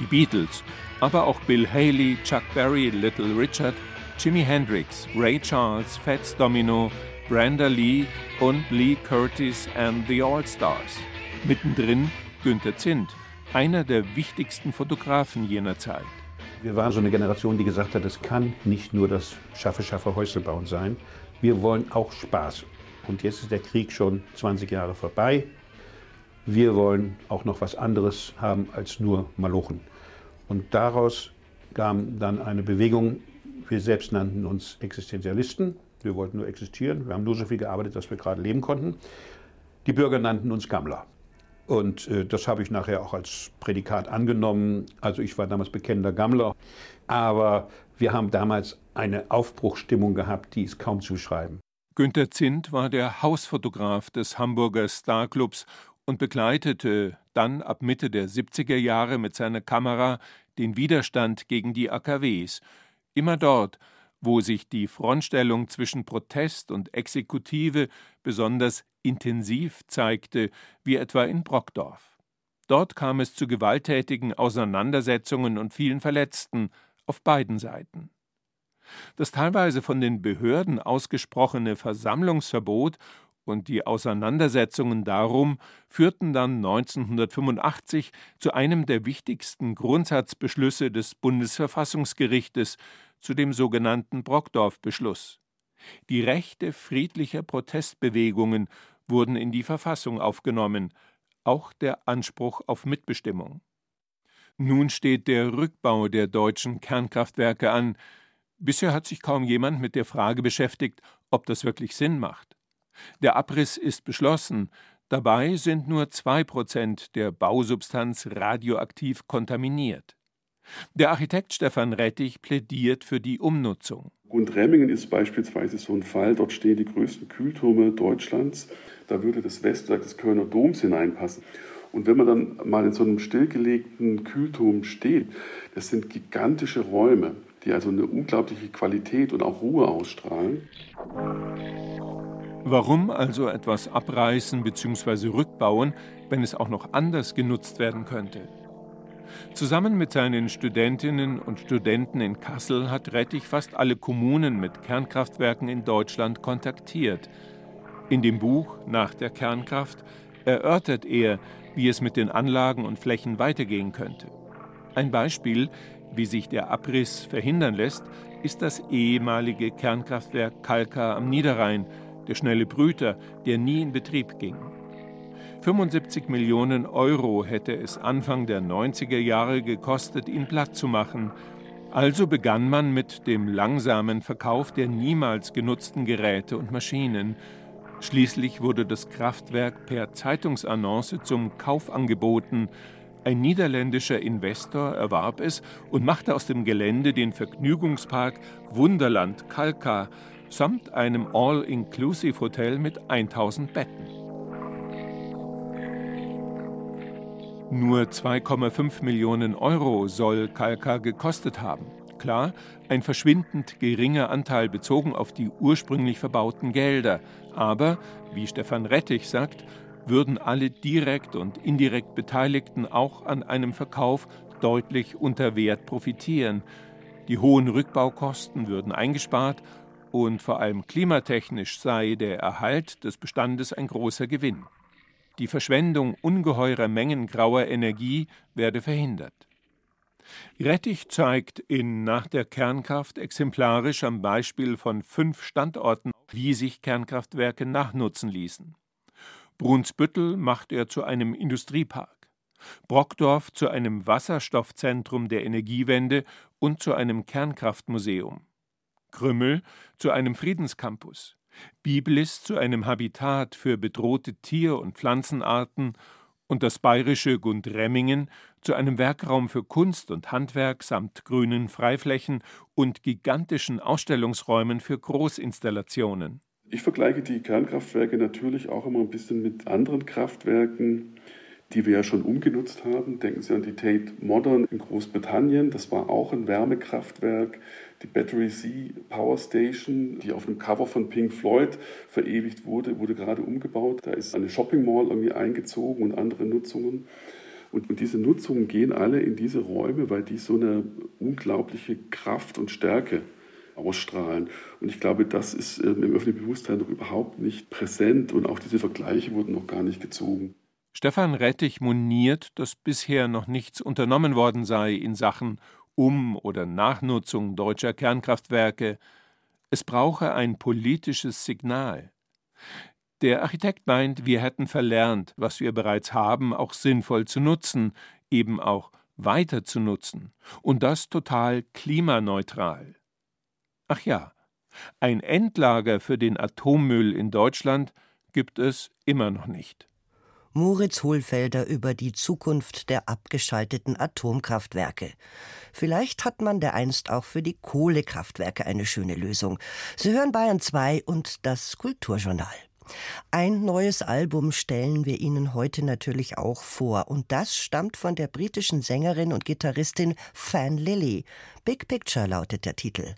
die 0.00 0.06
Beatles, 0.06 0.64
aber 0.98 1.24
auch 1.24 1.38
Bill 1.42 1.68
Haley, 1.68 2.18
Chuck 2.24 2.42
Berry, 2.54 2.88
Little 2.88 3.38
Richard, 3.38 3.74
Jimi 4.22 4.42
Hendrix, 4.42 5.08
Ray 5.16 5.38
Charles, 5.38 5.96
Fats 5.96 6.36
Domino, 6.36 6.92
Brenda 7.26 7.68
Lee 7.68 8.06
und 8.40 8.70
Lee 8.70 8.94
Curtis 8.96 9.66
and 9.74 10.06
the 10.08 10.22
All-Stars. 10.22 10.98
Mittendrin 11.44 12.10
Günther 12.44 12.76
Zint, 12.76 13.08
einer 13.54 13.82
der 13.82 14.04
wichtigsten 14.14 14.74
Fotografen 14.74 15.48
jener 15.48 15.78
Zeit. 15.78 16.04
Wir 16.60 16.76
waren 16.76 16.92
so 16.92 17.00
eine 17.00 17.10
Generation, 17.10 17.56
die 17.56 17.64
gesagt 17.64 17.94
hat, 17.94 18.04
es 18.04 18.20
kann 18.20 18.52
nicht 18.66 18.92
nur 18.92 19.08
das 19.08 19.36
Schaffe, 19.54 19.82
Schaffe, 19.82 20.14
Häusle 20.14 20.42
bauen 20.42 20.66
sein. 20.66 20.98
Wir 21.40 21.62
wollen 21.62 21.90
auch 21.90 22.12
Spaß. 22.12 22.64
Und 23.08 23.22
jetzt 23.22 23.40
ist 23.40 23.50
der 23.50 23.60
Krieg 23.60 23.90
schon 23.90 24.22
20 24.34 24.70
Jahre 24.70 24.94
vorbei. 24.94 25.46
Wir 26.44 26.74
wollen 26.74 27.16
auch 27.30 27.46
noch 27.46 27.62
was 27.62 27.74
anderes 27.74 28.34
haben 28.36 28.68
als 28.74 29.00
nur 29.00 29.30
Malochen. 29.38 29.80
Und 30.46 30.74
daraus 30.74 31.30
kam 31.72 32.18
dann 32.18 32.42
eine 32.42 32.62
Bewegung, 32.62 33.22
wir 33.70 33.80
selbst 33.80 34.12
nannten 34.12 34.46
uns 34.46 34.76
Existenzialisten. 34.80 35.76
Wir 36.02 36.14
wollten 36.14 36.38
nur 36.38 36.48
existieren. 36.48 37.06
Wir 37.06 37.14
haben 37.14 37.24
nur 37.24 37.34
so 37.34 37.44
viel 37.44 37.58
gearbeitet, 37.58 37.94
dass 37.94 38.10
wir 38.10 38.16
gerade 38.16 38.42
leben 38.42 38.60
konnten. 38.60 38.96
Die 39.86 39.92
Bürger 39.92 40.18
nannten 40.18 40.50
uns 40.50 40.68
Gammler. 40.68 41.06
Und 41.66 42.08
äh, 42.08 42.24
das 42.24 42.48
habe 42.48 42.62
ich 42.62 42.70
nachher 42.70 43.00
auch 43.00 43.14
als 43.14 43.52
Prädikat 43.60 44.08
angenommen. 44.08 44.86
Also 45.00 45.22
ich 45.22 45.38
war 45.38 45.46
damals 45.46 45.70
bekennender 45.70 46.12
Gammler. 46.12 46.54
Aber 47.06 47.68
wir 47.96 48.12
haben 48.12 48.30
damals 48.30 48.78
eine 48.94 49.30
Aufbruchstimmung 49.30 50.14
gehabt, 50.14 50.54
die 50.56 50.64
ist 50.64 50.78
kaum 50.78 51.00
zu 51.00 51.14
beschreiben. 51.14 51.60
Günter 51.94 52.30
Zint 52.30 52.72
war 52.72 52.88
der 52.88 53.22
Hausfotograf 53.22 54.10
des 54.10 54.38
Hamburger 54.38 54.88
Starclubs 54.88 55.66
und 56.06 56.18
begleitete 56.18 57.18
dann 57.34 57.62
ab 57.62 57.82
Mitte 57.82 58.10
der 58.10 58.28
70er 58.28 58.76
Jahre 58.76 59.18
mit 59.18 59.36
seiner 59.36 59.60
Kamera 59.60 60.18
den 60.58 60.76
Widerstand 60.76 61.46
gegen 61.46 61.72
die 61.72 61.90
AKWs. 61.90 62.60
Immer 63.14 63.36
dort, 63.36 63.78
wo 64.20 64.40
sich 64.40 64.68
die 64.68 64.86
Frontstellung 64.86 65.68
zwischen 65.68 66.04
Protest 66.04 66.70
und 66.70 66.94
Exekutive 66.94 67.88
besonders 68.22 68.84
intensiv 69.02 69.80
zeigte, 69.86 70.50
wie 70.84 70.96
etwa 70.96 71.24
in 71.24 71.42
Brockdorf. 71.42 72.18
Dort 72.66 72.94
kam 72.94 73.20
es 73.20 73.34
zu 73.34 73.48
gewalttätigen 73.48 74.34
Auseinandersetzungen 74.34 75.58
und 75.58 75.74
vielen 75.74 76.00
Verletzten 76.00 76.70
auf 77.06 77.22
beiden 77.22 77.58
Seiten. 77.58 78.10
Das 79.16 79.30
teilweise 79.30 79.82
von 79.82 80.00
den 80.00 80.22
Behörden 80.22 80.78
ausgesprochene 80.78 81.76
Versammlungsverbot 81.76 82.96
und 83.44 83.68
die 83.68 83.86
Auseinandersetzungen 83.86 85.04
darum 85.04 85.58
führten 85.88 86.32
dann 86.32 86.56
1985 86.56 88.12
zu 88.38 88.52
einem 88.52 88.86
der 88.86 89.04
wichtigsten 89.04 89.74
Grundsatzbeschlüsse 89.74 90.90
des 90.90 91.14
Bundesverfassungsgerichtes, 91.14 92.76
zu 93.20 93.34
dem 93.34 93.52
sogenannten 93.52 94.24
Brockdorf-Beschluss. 94.24 95.40
Die 96.08 96.22
Rechte 96.22 96.72
friedlicher 96.72 97.42
Protestbewegungen 97.42 98.68
wurden 99.08 99.36
in 99.36 99.52
die 99.52 99.62
Verfassung 99.62 100.20
aufgenommen, 100.20 100.92
auch 101.44 101.72
der 101.72 102.06
Anspruch 102.06 102.60
auf 102.66 102.86
Mitbestimmung. 102.86 103.60
Nun 104.56 104.90
steht 104.90 105.26
der 105.26 105.52
Rückbau 105.52 106.08
der 106.08 106.26
deutschen 106.26 106.80
Kernkraftwerke 106.80 107.70
an. 107.70 107.96
Bisher 108.58 108.92
hat 108.92 109.06
sich 109.06 109.22
kaum 109.22 109.44
jemand 109.44 109.80
mit 109.80 109.94
der 109.94 110.04
Frage 110.04 110.42
beschäftigt, 110.42 111.00
ob 111.30 111.46
das 111.46 111.64
wirklich 111.64 111.96
Sinn 111.96 112.18
macht. 112.18 112.56
Der 113.22 113.36
Abriss 113.36 113.76
ist 113.76 114.04
beschlossen, 114.04 114.70
dabei 115.08 115.56
sind 115.56 115.88
nur 115.88 116.10
zwei 116.10 116.44
Prozent 116.44 117.14
der 117.16 117.32
Bausubstanz 117.32 118.28
radioaktiv 118.30 119.26
kontaminiert. 119.26 120.16
Der 120.94 121.10
Architekt 121.10 121.52
Stefan 121.52 121.92
Rettich 121.92 122.42
plädiert 122.42 123.04
für 123.04 123.20
die 123.20 123.38
Umnutzung. 123.38 124.12
Gundremmingen 124.28 124.88
ist 124.88 125.10
beispielsweise 125.10 125.78
so 125.78 125.94
ein 125.94 126.02
Fall. 126.02 126.36
Dort 126.36 126.52
stehen 126.52 126.76
die 126.76 126.84
größten 126.84 127.28
Kühltürme 127.28 127.90
Deutschlands. 127.90 128.68
Da 129.08 129.22
würde 129.22 129.42
das 129.42 129.62
Westwerk 129.64 130.02
des 130.02 130.16
Kölner 130.16 130.44
Doms 130.44 130.82
hineinpassen. 130.82 131.42
Und 131.92 132.06
wenn 132.06 132.16
man 132.16 132.26
dann 132.26 132.60
mal 132.64 132.84
in 132.84 132.92
so 132.92 133.02
einem 133.02 133.18
stillgelegten 133.18 134.22
Kühlturm 134.22 134.84
steht, 134.84 135.26
das 135.74 135.88
sind 135.88 136.08
gigantische 136.10 136.82
Räume, 136.82 137.34
die 137.64 137.72
also 137.72 137.88
eine 137.88 138.06
unglaubliche 138.06 138.68
Qualität 138.68 139.32
und 139.32 139.42
auch 139.42 139.60
Ruhe 139.60 139.88
ausstrahlen. 139.88 140.68
Warum 142.64 143.10
also 143.10 143.48
etwas 143.48 143.88
abreißen 143.88 144.62
bzw. 144.62 145.28
rückbauen, 145.28 145.94
wenn 146.28 146.42
es 146.42 146.54
auch 146.54 146.68
noch 146.68 146.92
anders 146.92 147.34
genutzt 147.34 147.78
werden 147.78 148.04
könnte? 148.04 148.48
Zusammen 149.54 149.96
mit 149.96 150.12
seinen 150.12 150.48
Studentinnen 150.48 151.38
und 151.38 151.60
Studenten 151.60 152.20
in 152.20 152.40
Kassel 152.40 152.90
hat 152.90 153.12
Rettich 153.12 153.46
fast 153.46 153.74
alle 153.74 153.96
Kommunen 153.96 154.60
mit 154.60 154.82
Kernkraftwerken 154.82 155.68
in 155.68 155.84
Deutschland 155.84 156.42
kontaktiert. 156.42 157.30
In 158.10 158.22
dem 158.22 158.38
Buch 158.38 158.76
Nach 158.86 159.14
der 159.14 159.30
Kernkraft 159.30 160.04
erörtert 160.44 161.04
er, 161.04 161.38
wie 161.74 161.88
es 161.88 162.00
mit 162.00 162.16
den 162.16 162.30
Anlagen 162.30 162.84
und 162.84 162.98
Flächen 162.98 163.38
weitergehen 163.38 163.92
könnte. 163.92 164.26
Ein 164.94 165.10
Beispiel, 165.10 165.70
wie 166.14 166.26
sich 166.26 166.48
der 166.48 166.70
Abriss 166.70 167.20
verhindern 167.24 167.74
lässt, 167.74 168.04
ist 168.42 168.62
das 168.62 168.82
ehemalige 168.90 169.70
Kernkraftwerk 169.70 170.62
Kalka 170.62 171.14
am 171.16 171.28
Niederrhein, 171.28 171.86
der 172.30 172.36
schnelle 172.36 172.64
Brüter, 172.64 173.16
der 173.44 173.58
nie 173.58 173.82
in 173.82 173.90
Betrieb 173.90 174.38
ging. 174.38 174.54
75 175.62 176.28
Millionen 176.28 176.86
Euro 176.86 177.44
hätte 177.44 177.74
es 177.74 177.98
Anfang 177.98 178.46
der 178.46 178.62
90er 178.62 179.18
Jahre 179.18 179.62
gekostet, 179.62 180.28
ihn 180.28 180.46
platt 180.46 180.76
zu 180.76 180.86
machen. 180.86 181.32
Also 181.90 182.28
begann 182.28 182.70
man 182.70 182.94
mit 182.94 183.26
dem 183.26 183.48
langsamen 183.48 184.22
Verkauf 184.22 184.70
der 184.70 184.86
niemals 184.86 185.52
genutzten 185.52 186.04
Geräte 186.04 186.56
und 186.56 186.70
Maschinen. 186.70 187.34
Schließlich 187.98 188.60
wurde 188.60 188.86
das 188.86 189.10
Kraftwerk 189.10 189.86
per 189.86 190.12
Zeitungsannonce 190.12 191.18
zum 191.24 191.58
Kauf 191.58 191.90
angeboten. 191.90 192.68
Ein 193.24 193.40
niederländischer 193.40 194.22
Investor 194.22 194.94
erwarb 194.94 195.40
es 195.40 195.62
und 195.90 196.04
machte 196.04 196.36
aus 196.36 196.46
dem 196.46 196.64
Gelände 196.64 197.12
den 197.12 197.32
Vergnügungspark 197.32 198.38
Wunderland 198.70 199.48
Kalka 199.50 200.08
samt 200.50 200.92
einem 200.92 201.28
All-Inclusive-Hotel 201.34 202.78
mit 202.78 203.00
1000 203.08 203.72
Betten. 203.72 204.04
Nur 207.70 208.02
2,5 208.02 209.04
Millionen 209.04 209.54
Euro 209.54 210.08
soll 210.08 210.48
Kalka 210.48 210.98
gekostet 210.98 211.62
haben. 211.62 211.86
Klar, 212.18 212.52
ein 212.88 213.00
verschwindend 213.00 213.78
geringer 213.78 214.28
Anteil 214.28 214.68
bezogen 214.68 215.14
auf 215.14 215.32
die 215.32 215.50
ursprünglich 215.60 216.18
verbauten 216.18 216.72
Gelder. 216.72 217.20
Aber, 217.54 217.98
wie 218.34 218.46
Stefan 218.46 218.86
Rettich 218.86 219.28
sagt, 219.28 219.64
würden 220.04 220.36
alle 220.36 220.70
direkt 220.70 221.36
und 221.36 221.58
indirekt 221.58 222.14
Beteiligten 222.14 222.86
auch 222.86 223.24
an 223.24 223.44
einem 223.44 223.72
Verkauf 223.72 224.26
deutlich 224.60 225.16
unter 225.16 225.54
Wert 225.54 225.86
profitieren. 225.86 226.62
Die 227.28 227.38
hohen 227.38 227.68
Rückbaukosten 227.68 228.66
würden 228.66 228.90
eingespart 228.90 229.62
und 230.12 230.42
vor 230.42 230.60
allem 230.60 230.86
klimatechnisch 230.86 231.80
sei 231.80 232.14
der 232.14 232.38
Erhalt 232.38 233.04
des 233.04 233.16
Bestandes 233.16 233.72
ein 233.72 233.86
großer 233.86 234.26
Gewinn. 234.26 234.64
Die 235.38 235.46
Verschwendung 235.46 236.16
ungeheurer 236.20 236.88
Mengen 236.88 237.26
grauer 237.26 237.66
Energie 237.66 238.26
werde 238.54 238.82
verhindert. 238.82 239.34
Rettich 240.60 241.08
zeigt 241.08 241.58
in 241.60 242.04
Nach 242.04 242.26
der 242.26 242.44
Kernkraft 242.44 243.18
exemplarisch 243.18 244.04
am 244.04 244.22
Beispiel 244.22 244.76
von 244.76 245.02
fünf 245.02 245.42
Standorten, 245.42 246.12
wie 246.30 246.54
sich 246.54 246.82
Kernkraftwerke 246.82 247.66
nachnutzen 247.66 248.28
ließen. 248.28 248.76
Brunsbüttel 249.58 250.36
macht 250.36 250.72
er 250.72 250.88
zu 250.88 251.04
einem 251.04 251.34
Industriepark, 251.34 252.28
Brockdorf 252.88 253.52
zu 253.52 253.68
einem 253.68 254.06
Wasserstoffzentrum 254.06 255.28
der 255.28 255.44
Energiewende 255.44 256.24
und 256.58 256.82
zu 256.82 256.94
einem 256.94 257.26
Kernkraftmuseum, 257.26 258.42
Krümmel 259.10 259.62
zu 259.98 260.10
einem 260.10 260.34
Friedenscampus, 260.34 261.36
Biblis 261.82 262.42
zu 262.42 262.56
einem 262.56 262.86
Habitat 262.86 263.54
für 263.54 263.76
bedrohte 263.76 264.34
Tier- 264.34 264.78
und 264.78 264.96
Pflanzenarten 264.96 265.94
und 266.46 266.62
das 266.62 266.78
bayerische 266.78 267.38
Gundremmingen 267.38 268.30
zu 268.60 268.74
einem 268.74 268.98
Werkraum 268.98 269.48
für 269.48 269.62
Kunst 269.62 270.10
und 270.10 270.32
Handwerk 270.32 270.82
samt 270.82 271.24
grünen 271.24 271.68
Freiflächen 271.68 272.42
und 272.74 273.02
gigantischen 273.02 273.80
Ausstellungsräumen 273.80 274.80
für 274.80 274.98
Großinstallationen. 274.98 276.40
Ich 276.68 276.82
vergleiche 276.82 277.22
die 277.22 277.40
Kernkraftwerke 277.40 278.16
natürlich 278.16 278.68
auch 278.68 278.86
immer 278.86 279.00
ein 279.00 279.10
bisschen 279.10 279.42
mit 279.42 279.66
anderen 279.66 280.06
Kraftwerken 280.06 281.16
die 281.72 281.86
wir 281.86 281.94
ja 281.94 282.02
schon 282.02 282.22
umgenutzt 282.22 282.84
haben. 282.84 283.20
Denken 283.20 283.42
Sie 283.42 283.54
an 283.54 283.62
die 283.62 283.74
Tate 283.74 284.12
Modern 284.20 284.64
in 284.70 284.78
Großbritannien. 284.78 285.70
Das 285.70 285.92
war 285.92 286.10
auch 286.10 286.32
ein 286.32 286.48
Wärmekraftwerk. 286.48 287.58
Die 288.02 288.06
Battery 288.06 288.48
C 288.48 288.94
Power 289.10 289.36
Station, 289.36 290.18
die 290.20 290.32
auf 290.32 290.46
einem 290.46 290.58
Cover 290.58 290.86
von 290.86 291.10
Pink 291.10 291.32
Floyd 291.32 291.78
verewigt 292.08 292.64
wurde, 292.64 292.98
wurde 292.98 293.14
gerade 293.14 293.42
umgebaut. 293.42 294.00
Da 294.02 294.12
ist 294.12 294.34
eine 294.34 294.48
Shopping 294.48 294.84
Mall 294.84 295.08
irgendwie 295.08 295.32
eingezogen 295.32 296.02
und 296.02 296.16
andere 296.16 296.44
Nutzungen. 296.44 297.06
Und, 297.72 297.90
und 297.90 298.00
diese 298.00 298.18
Nutzungen 298.18 298.68
gehen 298.68 298.92
alle 298.92 299.20
in 299.20 299.36
diese 299.36 299.60
Räume, 299.60 300.10
weil 300.10 300.22
die 300.22 300.38
so 300.38 300.54
eine 300.54 300.84
unglaubliche 301.18 301.96
Kraft 302.10 302.58
und 302.58 302.70
Stärke 302.70 303.22
ausstrahlen. 303.76 304.48
Und 304.80 304.88
ich 304.88 305.00
glaube, 305.00 305.24
das 305.24 305.54
ist 305.54 305.78
ähm, 305.78 306.02
im 306.02 306.14
öffentlichen 306.14 306.40
Bewusstsein 306.40 306.78
noch 306.78 306.88
überhaupt 306.88 307.38
nicht 307.38 307.70
präsent 307.70 308.32
und 308.32 308.46
auch 308.46 308.58
diese 308.58 308.78
Vergleiche 308.78 309.32
wurden 309.32 309.52
noch 309.52 309.66
gar 309.66 309.82
nicht 309.82 310.00
gezogen. 310.00 310.54
Stefan 310.92 311.34
Rettich 311.34 311.80
moniert, 311.80 312.48
dass 312.58 312.74
bisher 312.74 313.28
noch 313.28 313.46
nichts 313.46 313.80
unternommen 313.80 314.34
worden 314.34 314.64
sei 314.64 314.92
in 314.94 315.14
Sachen 315.14 315.60
Um- 315.94 316.36
oder 316.36 316.66
Nachnutzung 316.66 317.56
deutscher 317.56 317.92
Kernkraftwerke. 317.92 318.98
Es 319.70 319.84
brauche 319.84 320.34
ein 320.34 320.58
politisches 320.58 321.44
Signal. 321.44 322.12
Der 323.20 323.42
Architekt 323.42 323.86
meint, 323.86 324.24
wir 324.24 324.40
hätten 324.40 324.66
verlernt, 324.66 325.34
was 325.36 325.60
wir 325.60 325.72
bereits 325.72 326.14
haben, 326.14 326.54
auch 326.54 326.72
sinnvoll 326.72 327.26
zu 327.26 327.40
nutzen, 327.40 327.92
eben 328.30 328.60
auch 328.60 328.92
weiter 329.16 329.62
zu 329.64 329.80
nutzen, 329.80 330.32
und 330.62 330.82
das 330.82 331.10
total 331.10 331.62
klimaneutral. 331.74 332.96
Ach 333.88 334.00
ja, 334.00 334.32
ein 335.00 335.20
Endlager 335.20 336.00
für 336.00 336.16
den 336.16 336.38
Atommüll 336.38 337.12
in 337.12 337.30
Deutschland 337.30 337.92
gibt 338.32 338.58
es 338.58 338.90
immer 339.04 339.30
noch 339.30 339.46
nicht. 339.46 339.89
Moritz 340.52 341.02
Hohlfelder 341.02 341.66
über 341.66 341.94
die 341.94 342.12
Zukunft 342.12 342.88
der 342.88 343.08
abgeschalteten 343.08 343.98
Atomkraftwerke. 343.98 345.12
Vielleicht 345.72 346.24
hat 346.24 346.42
man 346.42 346.58
dereinst 346.58 347.10
auch 347.10 347.24
für 347.24 347.42
die 347.42 347.56
Kohlekraftwerke 347.60 348.66
eine 348.66 348.84
schöne 348.84 349.14
Lösung. 349.14 349.58
Sie 349.96 350.12
hören 350.12 350.32
Bayern 350.32 350.60
2 350.60 351.04
und 351.04 351.46
das 351.46 351.76
Kulturjournal. 351.76 352.69
Ein 353.30 353.64
neues 353.64 354.02
Album 354.02 354.52
stellen 354.52 355.04
wir 355.04 355.20
Ihnen 355.20 355.54
heute 355.54 355.84
natürlich 355.84 356.38
auch 356.38 356.62
vor. 356.62 357.08
Und 357.08 357.30
das 357.32 357.56
stammt 357.56 357.96
von 357.96 358.14
der 358.14 358.26
britischen 358.26 358.82
Sängerin 358.82 359.32
und 359.32 359.44
Gitarristin 359.44 360.14
Fan 360.34 360.76
Lilly. 360.76 361.24
Big 361.64 361.88
Picture 361.88 362.26
lautet 362.26 362.64
der 362.64 362.74
Titel. 362.76 363.14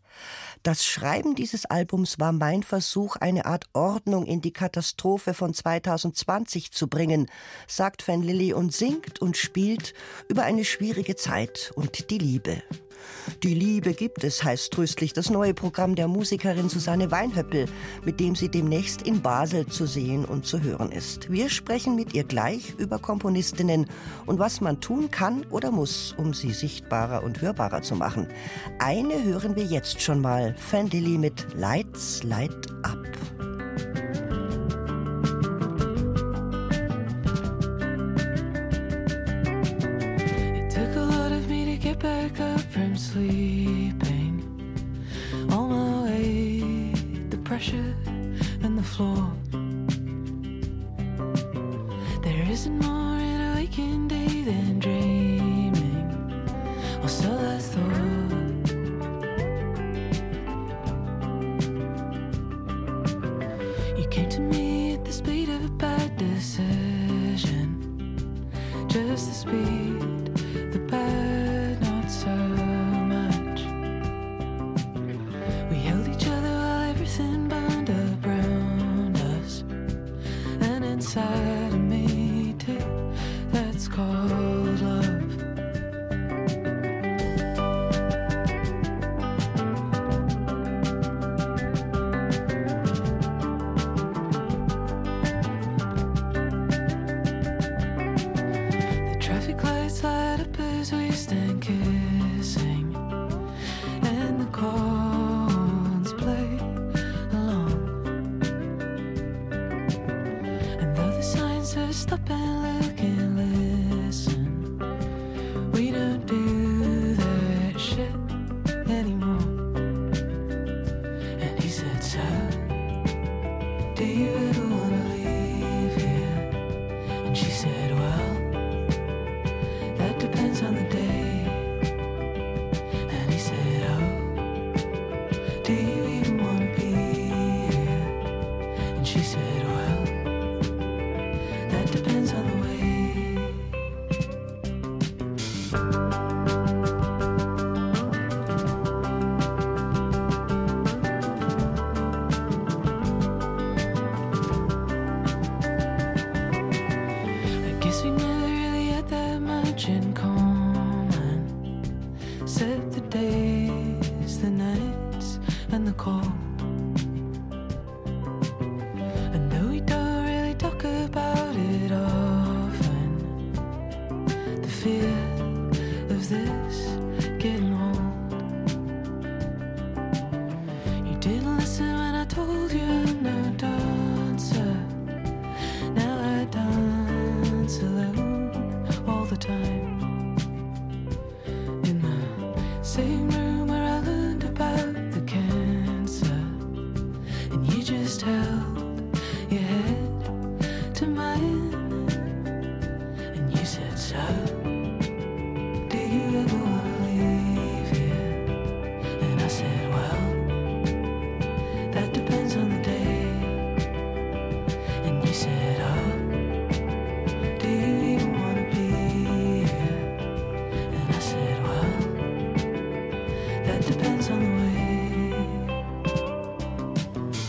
Das 0.63 0.85
Schreiben 0.85 1.35
dieses 1.35 1.65
Albums 1.65 2.19
war 2.19 2.33
mein 2.33 2.63
Versuch, 2.63 3.17
eine 3.17 3.47
Art 3.47 3.67
Ordnung 3.73 4.27
in 4.27 4.41
die 4.41 4.53
Katastrophe 4.53 5.35
von 5.35 5.55
2020 5.55 6.73
zu 6.73 6.89
bringen, 6.89 7.31
sagt 7.67 8.03
Fan 8.03 8.23
Lilly 8.23 8.53
und 8.53 8.73
singt 8.73 9.21
und 9.21 9.37
spielt 9.37 9.95
über 10.29 10.43
eine 10.43 10.65
schwierige 10.65 11.17
Zeit 11.17 11.73
und 11.75 12.11
die 12.11 12.19
Liebe. 12.19 12.63
Die 13.43 13.55
Liebe 13.55 13.95
gibt 13.95 14.25
es, 14.25 14.43
heißt 14.45 14.73
tröstlich 14.73 15.13
das 15.13 15.31
neue 15.31 15.55
Programm 15.55 15.95
der 15.95 16.09
Musikerin 16.09 16.69
Susanne 16.69 17.11
Weinhöppel, 17.11 17.67
mit 18.05 18.21
dem 18.21 18.35
sie 18.35 18.49
demnächst 18.49 19.03
in 19.03 19.23
Basel 19.23 19.67
zu 19.67 19.87
sehen 19.87 20.25
und 20.25 20.47
zu 20.47 20.63
hören 20.63 20.93
ist. 20.93 21.31
Wir 21.31 21.49
sprechen 21.49 21.95
mit 21.95 22.15
ihr 22.15 22.25
gleich 22.25 22.75
über 22.79 22.99
Komponistinnen 22.99 23.87
und 24.27 24.39
was 24.39 24.61
man 24.61 24.81
tun 24.81 25.11
kann 25.11 25.45
oder 25.51 25.71
muss, 25.71 26.15
um 26.17 26.35
sie 26.35 26.53
sichtbarer 26.53 27.23
und 27.23 27.41
hörbarer 27.41 27.83
zu 27.83 27.95
machen. 27.95 28.29
Eine 28.79 29.23
hören 29.23 29.57
wir 29.57 29.65
jetzt 29.65 30.01
schon 30.01 30.21
mal, 30.21 30.55
Fandili 30.57 31.19
mit 31.19 31.47
Lights 31.55 32.23
Light 32.23 32.71
Up. 32.83 33.52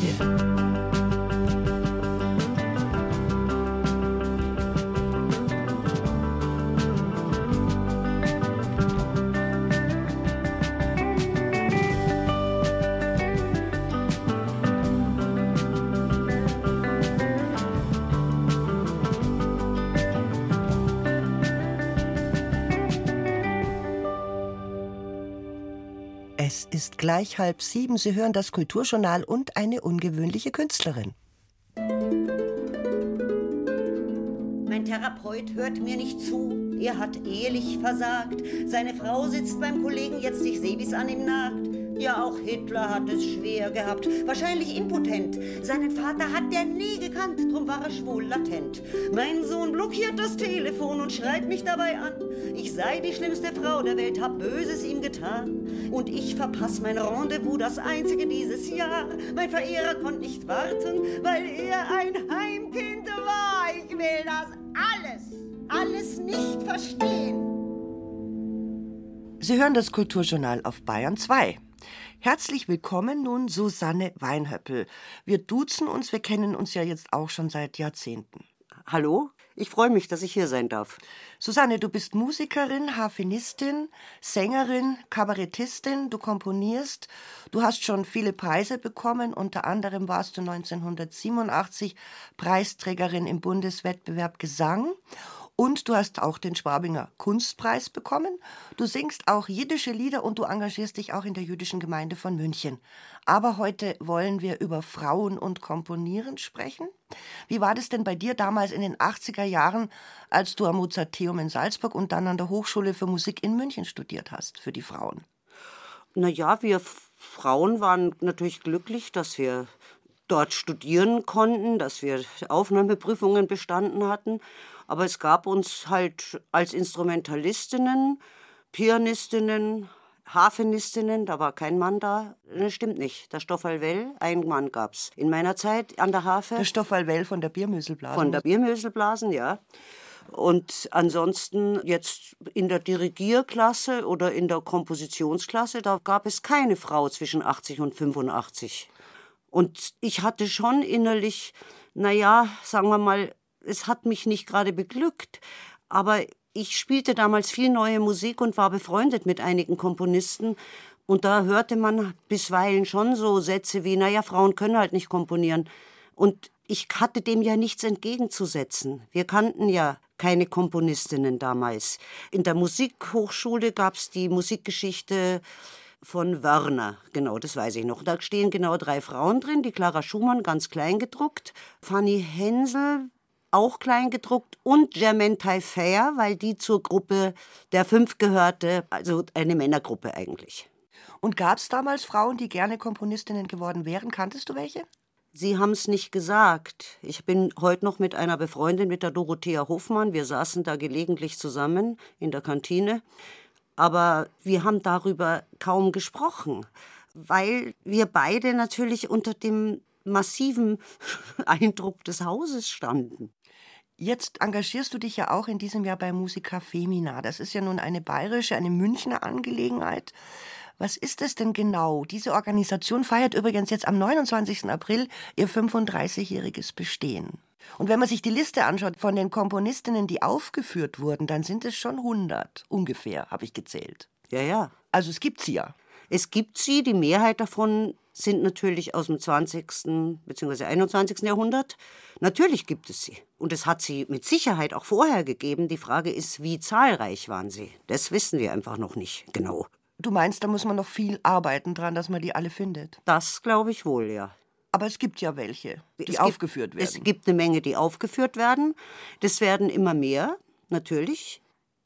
Yeah. 0.03 0.72
Ist 26.83 26.97
gleich 26.97 27.39
halb 27.39 27.61
sieben. 27.61 27.97
Sie 27.97 28.13
hören 28.13 28.33
das 28.33 28.51
Kulturjournal 28.51 29.23
und 29.23 29.55
eine 29.55 29.79
ungewöhnliche 29.79 30.51
Künstlerin. 30.51 31.13
Mein 34.67 34.83
Therapeut 34.83 35.53
hört 35.53 35.79
mir 35.79 35.95
nicht 35.95 36.19
zu. 36.19 36.77
Er 36.81 36.97
hat 36.97 37.15
ehrlich 37.25 37.77
versagt. 37.79 38.43
Seine 38.65 38.93
Frau 38.95 39.29
sitzt 39.29 39.61
beim 39.61 39.81
Kollegen 39.81 40.19
jetzt, 40.19 40.43
ich 40.43 40.59
seh, 40.59 40.77
wie's 40.77 40.93
an 40.93 41.07
ihm 41.07 41.23
nagt. 41.23 41.62
Ja, 42.03 42.21
auch 42.21 42.37
Hitler 42.37 42.89
hat 42.93 43.07
es 43.07 43.23
schwer 43.23 43.71
gehabt, 43.71 44.09
wahrscheinlich 44.25 44.75
impotent. 44.75 45.39
Seinen 45.61 45.89
Vater 45.89 46.33
hat 46.33 46.51
der 46.51 46.65
nie 46.65 46.99
gekannt, 46.99 47.39
drum 47.49 47.65
war 47.65 47.81
er 47.81 47.91
schwul 47.91 48.25
latent. 48.25 48.83
Mein 49.15 49.45
Sohn 49.45 49.71
blockiert 49.71 50.19
das 50.19 50.35
Telefon 50.35 50.99
und 50.99 51.13
schreit 51.13 51.47
mich 51.47 51.63
dabei 51.63 51.97
an. 51.97 52.11
Ich 52.57 52.73
sei 52.73 52.99
die 52.99 53.13
schlimmste 53.13 53.53
Frau 53.55 53.81
der 53.81 53.95
Welt, 53.95 54.19
hab 54.19 54.37
Böses 54.37 54.83
ihm 54.83 55.01
getan. 55.01 55.65
Und 55.91 56.09
ich 56.09 56.35
verpass 56.35 56.81
mein 56.81 56.97
Rendezvous, 56.97 57.57
das 57.57 57.77
einzige 57.77 58.27
dieses 58.27 58.69
Jahr. 58.69 59.05
Mein 59.33 59.49
Verehrer 59.49 59.95
konnte 59.95 60.19
nicht 60.19 60.45
warten, 60.45 61.03
weil 61.21 61.45
er 61.45 61.89
ein 61.89 62.15
Heimkind 62.29 63.07
war. 63.07 63.67
Ich 63.77 63.97
will 63.97 64.25
das 64.25 64.47
alles, 64.75 65.39
alles 65.69 66.19
nicht 66.19 66.63
verstehen. 66.63 67.39
Sie 69.39 69.57
hören 69.57 69.73
das 69.73 69.93
Kulturjournal 69.93 70.59
auf 70.65 70.81
Bayern 70.81 71.15
2. 71.15 71.59
Herzlich 72.25 72.69
willkommen 72.69 73.21
nun 73.21 73.49
Susanne 73.49 74.13
Weinhöppel. 74.15 74.87
Wir 75.25 75.39
duzen 75.39 75.89
uns, 75.89 76.13
wir 76.13 76.21
kennen 76.21 76.55
uns 76.55 76.73
ja 76.73 76.81
jetzt 76.81 77.11
auch 77.11 77.29
schon 77.29 77.49
seit 77.49 77.77
Jahrzehnten. 77.77 78.45
Hallo? 78.87 79.31
Ich 79.57 79.69
freue 79.69 79.89
mich, 79.89 80.07
dass 80.07 80.21
ich 80.21 80.31
hier 80.31 80.47
sein 80.47 80.69
darf. 80.69 80.99
Susanne, 81.37 81.79
du 81.79 81.89
bist 81.89 82.15
Musikerin, 82.15 82.95
Harfenistin, 82.95 83.89
Sängerin, 84.21 84.97
Kabarettistin, 85.09 86.09
du 86.09 86.17
komponierst, 86.17 87.09
du 87.51 87.61
hast 87.61 87.83
schon 87.83 88.05
viele 88.05 88.31
Preise 88.31 88.77
bekommen, 88.77 89.33
unter 89.33 89.65
anderem 89.65 90.07
warst 90.07 90.37
du 90.37 90.41
1987 90.41 91.93
Preisträgerin 92.37 93.27
im 93.27 93.41
Bundeswettbewerb 93.41 94.39
Gesang 94.39 94.93
und 95.55 95.87
du 95.87 95.95
hast 95.95 96.21
auch 96.21 96.37
den 96.37 96.55
Schwabinger 96.55 97.11
Kunstpreis 97.17 97.89
bekommen. 97.89 98.39
Du 98.77 98.85
singst 98.85 99.27
auch 99.27 99.47
jiddische 99.47 99.91
Lieder 99.91 100.23
und 100.23 100.39
du 100.39 100.43
engagierst 100.43 100.97
dich 100.97 101.13
auch 101.13 101.25
in 101.25 101.33
der 101.33 101.43
jüdischen 101.43 101.79
Gemeinde 101.79 102.15
von 102.15 102.35
München. 102.35 102.79
Aber 103.25 103.57
heute 103.57 103.95
wollen 103.99 104.41
wir 104.41 104.59
über 104.61 104.81
Frauen 104.81 105.37
und 105.37 105.61
Komponieren 105.61 106.37
sprechen. 106.37 106.87
Wie 107.47 107.61
war 107.61 107.75
das 107.75 107.89
denn 107.89 108.03
bei 108.03 108.15
dir 108.15 108.33
damals 108.33 108.71
in 108.71 108.81
den 108.81 108.97
80er 108.97 109.43
Jahren, 109.43 109.89
als 110.29 110.55
du 110.55 110.65
am 110.65 110.77
Mozarteum 110.77 111.39
in 111.39 111.49
Salzburg 111.49 111.93
und 111.93 112.11
dann 112.11 112.27
an 112.27 112.37
der 112.37 112.49
Hochschule 112.49 112.93
für 112.93 113.05
Musik 113.05 113.43
in 113.43 113.55
München 113.55 113.85
studiert 113.85 114.31
hast, 114.31 114.59
für 114.59 114.71
die 114.71 114.81
Frauen? 114.81 115.23
Na 116.15 116.27
ja, 116.27 116.61
wir 116.61 116.81
Frauen 117.15 117.79
waren 117.79 118.15
natürlich 118.21 118.61
glücklich, 118.61 119.11
dass 119.11 119.37
wir 119.37 119.67
dort 120.27 120.53
studieren 120.53 121.25
konnten, 121.25 121.79
dass 121.79 122.01
wir 122.01 122.23
Aufnahmeprüfungen 122.49 123.47
bestanden 123.47 124.07
hatten. 124.07 124.39
Aber 124.87 125.05
es 125.05 125.19
gab 125.19 125.47
uns 125.47 125.87
halt 125.89 126.41
als 126.51 126.73
Instrumentalistinnen, 126.73 128.21
Pianistinnen, 128.71 129.89
Hafenistinnen, 130.25 131.25
da 131.25 131.39
war 131.39 131.51
kein 131.51 131.77
Mann 131.77 131.99
da. 131.99 132.35
Das 132.45 132.73
stimmt 132.73 132.97
nicht. 132.97 133.31
Der 133.33 133.39
Stoffel 133.39 133.81
Well, 133.81 134.13
ein 134.19 134.41
Mann 134.47 134.71
gab's. 134.71 135.11
In 135.15 135.29
meiner 135.29 135.55
Zeit 135.55 135.99
an 135.99 136.11
der 136.11 136.23
Harfe. 136.23 136.55
Der 136.55 136.63
Stoffel 136.63 137.07
Well 137.07 137.25
von 137.25 137.41
der 137.41 137.49
Biermöselblasen. 137.49 138.15
Von 138.15 138.31
der 138.31 138.41
Biermöselblasen, 138.41 139.31
ja. 139.31 139.59
Und 140.31 140.87
ansonsten 140.91 141.79
jetzt 141.83 142.37
in 142.53 142.69
der 142.69 142.79
Dirigierklasse 142.79 144.07
oder 144.07 144.31
in 144.31 144.47
der 144.47 144.61
Kompositionsklasse, 144.61 145.81
da 145.81 145.99
gab 146.03 146.25
es 146.25 146.41
keine 146.41 146.75
Frau 146.75 147.09
zwischen 147.09 147.43
80 147.43 147.81
und 147.81 147.93
85. 147.93 148.89
Und 149.51 149.93
ich 149.99 150.21
hatte 150.21 150.47
schon 150.47 150.81
innerlich, 150.81 151.53
naja, 151.93 152.47
sagen 152.63 152.89
wir 152.89 152.97
mal, 152.97 153.35
es 153.63 153.87
hat 153.87 154.05
mich 154.05 154.25
nicht 154.25 154.45
gerade 154.47 154.73
beglückt, 154.73 155.39
aber 155.89 156.21
ich 156.53 156.77
spielte 156.77 157.15
damals 157.15 157.49
viel 157.49 157.69
neue 157.69 157.99
Musik 157.99 158.39
und 158.39 158.57
war 158.57 158.69
befreundet 158.69 159.25
mit 159.25 159.41
einigen 159.41 159.77
Komponisten. 159.77 160.55
Und 161.05 161.25
da 161.25 161.43
hörte 161.43 161.75
man 161.75 162.13
bisweilen 162.29 162.85
schon 162.85 163.15
so 163.15 163.39
Sätze 163.39 163.83
wie, 163.83 163.97
naja, 163.97 164.21
Frauen 164.21 164.55
können 164.55 164.77
halt 164.77 164.93
nicht 164.93 165.09
komponieren. 165.09 165.69
Und 166.15 166.51
ich 166.67 166.87
hatte 166.93 167.21
dem 167.21 167.41
ja 167.41 167.57
nichts 167.57 167.83
entgegenzusetzen. 167.83 169.01
Wir 169.11 169.25
kannten 169.25 169.67
ja 169.67 169.97
keine 170.17 170.45
Komponistinnen 170.45 171.39
damals. 171.39 171.97
In 172.31 172.43
der 172.43 172.53
Musikhochschule 172.53 173.71
gab 173.73 173.95
es 173.95 174.09
die 174.09 174.29
Musikgeschichte 174.29 175.41
von 176.01 176.43
Wörner, 176.43 176.97
genau, 177.13 177.39
das 177.39 177.55
weiß 177.55 177.77
ich 177.77 177.85
noch. 177.85 178.03
Da 178.03 178.21
stehen 178.21 178.49
genau 178.49 178.77
drei 178.77 179.01
Frauen 179.01 179.39
drin, 179.39 179.63
die 179.63 179.71
Clara 179.71 180.03
Schumann 180.03 180.43
ganz 180.43 180.69
klein 180.69 180.99
gedruckt, 180.99 181.53
Fanny 181.81 182.21
Hensel 182.21 183.09
auch 183.53 183.79
klein 183.79 184.09
gedruckt 184.09 184.57
und 184.63 184.93
Germaine 184.93 185.37
Taillefer, 185.37 186.13
weil 186.17 186.35
die 186.35 186.57
zur 186.57 186.81
Gruppe 186.81 187.33
der 187.71 187.85
Fünf 187.85 188.17
gehörte, 188.17 188.85
also 188.89 189.23
eine 189.33 189.55
Männergruppe 189.55 190.15
eigentlich. 190.15 190.69
Und 191.21 191.37
gab 191.37 191.57
es 191.57 191.69
damals 191.69 192.03
Frauen, 192.03 192.37
die 192.37 192.49
gerne 192.49 192.77
Komponistinnen 192.77 193.47
geworden 193.47 193.85
wären? 193.85 194.11
Kanntest 194.11 194.49
du 194.49 194.55
welche? 194.55 194.83
Sie 195.31 195.57
haben 195.57 195.71
es 195.71 195.87
nicht 195.87 196.11
gesagt. 196.11 196.99
Ich 197.01 197.25
bin 197.25 197.51
heute 197.59 197.85
noch 197.85 197.97
mit 197.97 198.13
einer 198.13 198.37
befreundet, 198.37 198.87
mit 198.87 199.01
der 199.01 199.11
Dorothea 199.11 199.67
Hofmann. 199.67 200.13
Wir 200.13 200.25
saßen 200.25 200.63
da 200.63 200.75
gelegentlich 200.75 201.39
zusammen 201.39 201.97
in 202.19 202.29
der 202.29 202.41
Kantine. 202.41 203.01
Aber 203.75 204.27
wir 204.43 204.63
haben 204.63 204.83
darüber 204.83 205.43
kaum 205.57 205.91
gesprochen, 205.91 206.65
weil 207.15 207.73
wir 207.83 208.05
beide 208.05 208.53
natürlich 208.53 209.09
unter 209.09 209.33
dem 209.33 209.81
massiven 210.03 210.77
Eindruck 211.45 212.03
des 212.03 212.21
Hauses 212.21 212.69
standen. 212.69 213.33
Jetzt 214.03 214.41
engagierst 214.41 214.93
du 214.93 214.97
dich 214.97 215.15
ja 215.15 215.31
auch 215.31 215.47
in 215.47 215.59
diesem 215.59 215.85
Jahr 215.85 215.95
bei 215.95 216.11
Musica 216.11 216.59
Femina. 216.59 217.21
Das 217.21 217.39
ist 217.39 217.53
ja 217.53 217.61
nun 217.61 217.79
eine 217.79 218.01
bayerische, 218.01 218.57
eine 218.57 218.69
Münchner 218.69 219.23
Angelegenheit. 219.23 220.11
Was 220.77 220.97
ist 220.97 221.21
es 221.21 221.35
denn 221.35 221.53
genau? 221.53 222.03
Diese 222.03 222.33
Organisation 222.33 223.05
feiert 223.05 223.33
übrigens 223.33 223.69
jetzt 223.69 223.87
am 223.87 223.97
29. 223.97 224.65
April 224.65 225.07
ihr 225.37 225.47
35-jähriges 225.47 226.75
Bestehen. 226.75 227.39
Und 227.77 227.87
wenn 227.87 227.97
man 227.97 228.09
sich 228.09 228.21
die 228.21 228.29
Liste 228.29 228.65
anschaut 228.65 228.97
von 228.97 229.15
den 229.15 229.29
Komponistinnen, 229.29 230.05
die 230.05 230.21
aufgeführt 230.21 230.99
wurden, 230.99 231.25
dann 231.25 231.43
sind 231.43 231.63
es 231.63 231.77
schon 231.77 231.99
100 231.99 232.65
ungefähr, 232.67 233.27
habe 233.31 233.45
ich 233.45 233.53
gezählt. 233.53 234.09
Ja, 234.31 234.41
ja. 234.41 234.71
Also 234.91 235.11
es 235.11 235.21
gibt 235.21 235.39
sie 235.39 235.53
ja. 235.53 235.75
Es 236.09 236.29
gibt 236.29 236.57
sie, 236.57 236.83
die 236.83 236.93
Mehrheit 236.93 237.39
davon 237.39 237.93
sind 238.13 238.43
natürlich 238.43 238.95
aus 238.95 239.07
dem 239.07 239.19
20. 239.19 239.65
bzw. 240.25 240.65
21. 240.65 241.19
Jahrhundert. 241.23 241.75
Natürlich 242.19 242.67
gibt 242.67 242.89
es 242.89 243.01
sie. 243.03 243.17
Und 243.37 243.51
es 243.51 243.65
hat 243.65 243.81
sie 243.81 244.05
mit 244.07 244.23
Sicherheit 244.23 244.73
auch 244.73 244.85
vorher 244.85 245.23
gegeben. 245.23 245.67
Die 245.67 245.77
Frage 245.77 246.11
ist, 246.11 246.41
wie 246.41 246.59
zahlreich 246.59 247.27
waren 247.27 247.49
sie? 247.49 247.71
Das 247.87 248.11
wissen 248.11 248.39
wir 248.39 248.53
einfach 248.53 248.77
noch 248.77 248.95
nicht 248.95 249.25
genau. 249.33 249.67
Du 249.99 250.11
meinst, 250.11 250.43
da 250.43 250.47
muss 250.47 250.65
man 250.65 250.75
noch 250.75 250.85
viel 250.85 251.19
arbeiten 251.23 251.73
dran, 251.73 251.95
dass 251.95 252.09
man 252.09 252.21
die 252.21 252.35
alle 252.35 252.49
findet? 252.49 252.99
Das 253.05 253.41
glaube 253.41 253.71
ich 253.71 253.85
wohl, 253.85 254.09
ja. 254.09 254.35
Aber 254.71 254.87
es 254.87 254.97
gibt 254.97 255.21
ja 255.21 255.35
welche, 255.35 255.83
die 255.99 256.13
es 256.13 256.19
aufgeführt 256.19 256.71
gibt, 256.71 256.81
werden. 256.81 256.95
Es 256.97 257.03
gibt 257.03 257.27
eine 257.27 257.35
Menge, 257.35 257.61
die 257.61 257.75
aufgeführt 257.75 258.37
werden. 258.37 258.73
Das 259.19 259.39
werden 259.39 259.69
immer 259.69 259.93
mehr, 259.93 260.37
natürlich. 260.69 261.42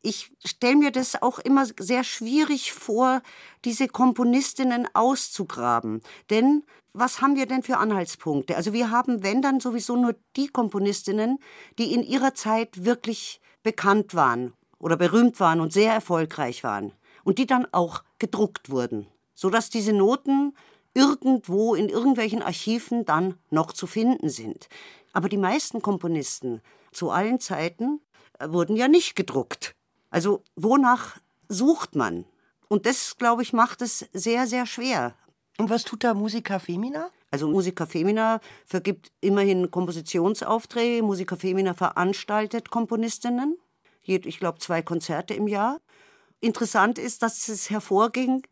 Ich 0.07 0.31
stelle 0.45 0.77
mir 0.77 0.91
das 0.91 1.21
auch 1.21 1.37
immer 1.37 1.65
sehr 1.65 2.05
schwierig 2.05 2.71
vor, 2.71 3.21
diese 3.65 3.89
Komponistinnen 3.89 4.87
auszugraben. 4.93 6.01
Denn 6.29 6.63
was 6.93 7.19
haben 7.21 7.35
wir 7.35 7.45
denn 7.45 7.61
für 7.61 7.75
Anhaltspunkte? 7.75 8.55
Also 8.55 8.71
wir 8.71 8.89
haben, 8.89 9.21
wenn 9.21 9.41
dann 9.41 9.59
sowieso 9.59 9.97
nur 9.97 10.15
die 10.37 10.47
Komponistinnen, 10.47 11.39
die 11.77 11.93
in 11.93 12.03
ihrer 12.03 12.33
Zeit 12.33 12.85
wirklich 12.85 13.41
bekannt 13.63 14.15
waren 14.15 14.53
oder 14.79 14.95
berühmt 14.95 15.41
waren 15.41 15.59
und 15.59 15.73
sehr 15.73 15.91
erfolgreich 15.91 16.63
waren 16.63 16.93
und 17.25 17.37
die 17.37 17.45
dann 17.45 17.67
auch 17.73 18.01
gedruckt 18.17 18.69
wurden, 18.69 19.07
sodass 19.35 19.69
diese 19.69 19.91
Noten 19.91 20.55
irgendwo 20.93 21.75
in 21.75 21.89
irgendwelchen 21.89 22.41
Archiven 22.41 23.03
dann 23.03 23.35
noch 23.49 23.73
zu 23.73 23.87
finden 23.87 24.29
sind. 24.29 24.69
Aber 25.11 25.27
die 25.27 25.35
meisten 25.35 25.81
Komponisten 25.81 26.61
zu 26.93 27.11
allen 27.11 27.41
Zeiten 27.41 27.99
äh, 28.39 28.47
wurden 28.49 28.77
ja 28.77 28.87
nicht 28.87 29.17
gedruckt. 29.17 29.75
Also 30.09 30.43
wonach 30.55 31.17
sucht 31.49 31.95
man? 31.95 32.25
Und 32.67 32.85
das, 32.85 33.17
glaube 33.17 33.43
ich, 33.43 33.53
macht 33.53 33.81
es 33.81 34.05
sehr, 34.13 34.47
sehr 34.47 34.65
schwer. 34.65 35.13
Und 35.57 35.69
was 35.69 35.83
tut 35.83 36.03
da 36.03 36.13
Musica 36.13 36.59
Femina? 36.59 37.09
Also 37.31 37.47
Musica 37.47 37.85
Femina 37.85 38.39
vergibt 38.65 39.11
immerhin 39.21 39.71
Kompositionsaufträge. 39.71 41.03
Musica 41.03 41.35
Femina 41.35 41.73
veranstaltet 41.73 42.69
Komponistinnen. 42.69 43.57
Ich 44.03 44.39
glaube, 44.39 44.59
zwei 44.59 44.81
Konzerte 44.81 45.33
im 45.33 45.47
Jahr. 45.47 45.79
Interessant 46.39 46.97
ist, 46.99 47.23
dass 47.23 47.47
es 47.49 47.69
hervorging 47.69 48.43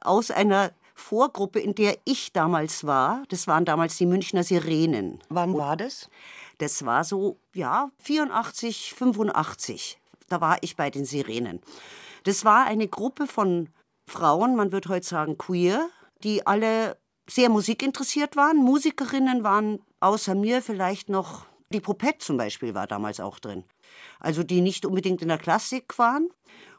aus 0.00 0.30
einer 0.30 0.72
Vorgruppe, 0.94 1.60
in 1.60 1.74
der 1.74 1.96
ich 2.04 2.32
damals 2.32 2.84
war. 2.84 3.22
Das 3.28 3.46
waren 3.46 3.64
damals 3.64 3.96
die 3.98 4.06
Münchner 4.06 4.42
Sirenen. 4.42 5.20
Wann 5.28 5.56
war 5.56 5.76
das? 5.76 6.08
Das 6.58 6.84
war 6.84 7.04
so, 7.04 7.38
ja, 7.54 7.90
84, 7.98 8.94
85. 8.94 9.98
Da 10.28 10.40
war 10.40 10.58
ich 10.62 10.76
bei 10.76 10.90
den 10.90 11.04
Sirenen. 11.04 11.60
Das 12.24 12.44
war 12.44 12.66
eine 12.66 12.88
Gruppe 12.88 13.26
von 13.26 13.68
Frauen, 14.06 14.56
man 14.56 14.72
würde 14.72 14.88
heute 14.88 15.06
sagen 15.06 15.38
queer, 15.38 15.88
die 16.22 16.46
alle 16.46 16.96
sehr 17.28 17.48
musikinteressiert 17.48 18.36
waren. 18.36 18.56
Musikerinnen 18.56 19.44
waren 19.44 19.80
außer 20.00 20.34
mir 20.34 20.62
vielleicht 20.62 21.08
noch, 21.08 21.46
die 21.72 21.80
Popette 21.80 22.18
zum 22.18 22.36
Beispiel 22.36 22.74
war 22.74 22.86
damals 22.86 23.20
auch 23.20 23.38
drin. 23.38 23.64
Also 24.18 24.42
die 24.42 24.60
nicht 24.60 24.86
unbedingt 24.86 25.22
in 25.22 25.28
der 25.28 25.38
Klassik 25.38 25.98
waren. 25.98 26.30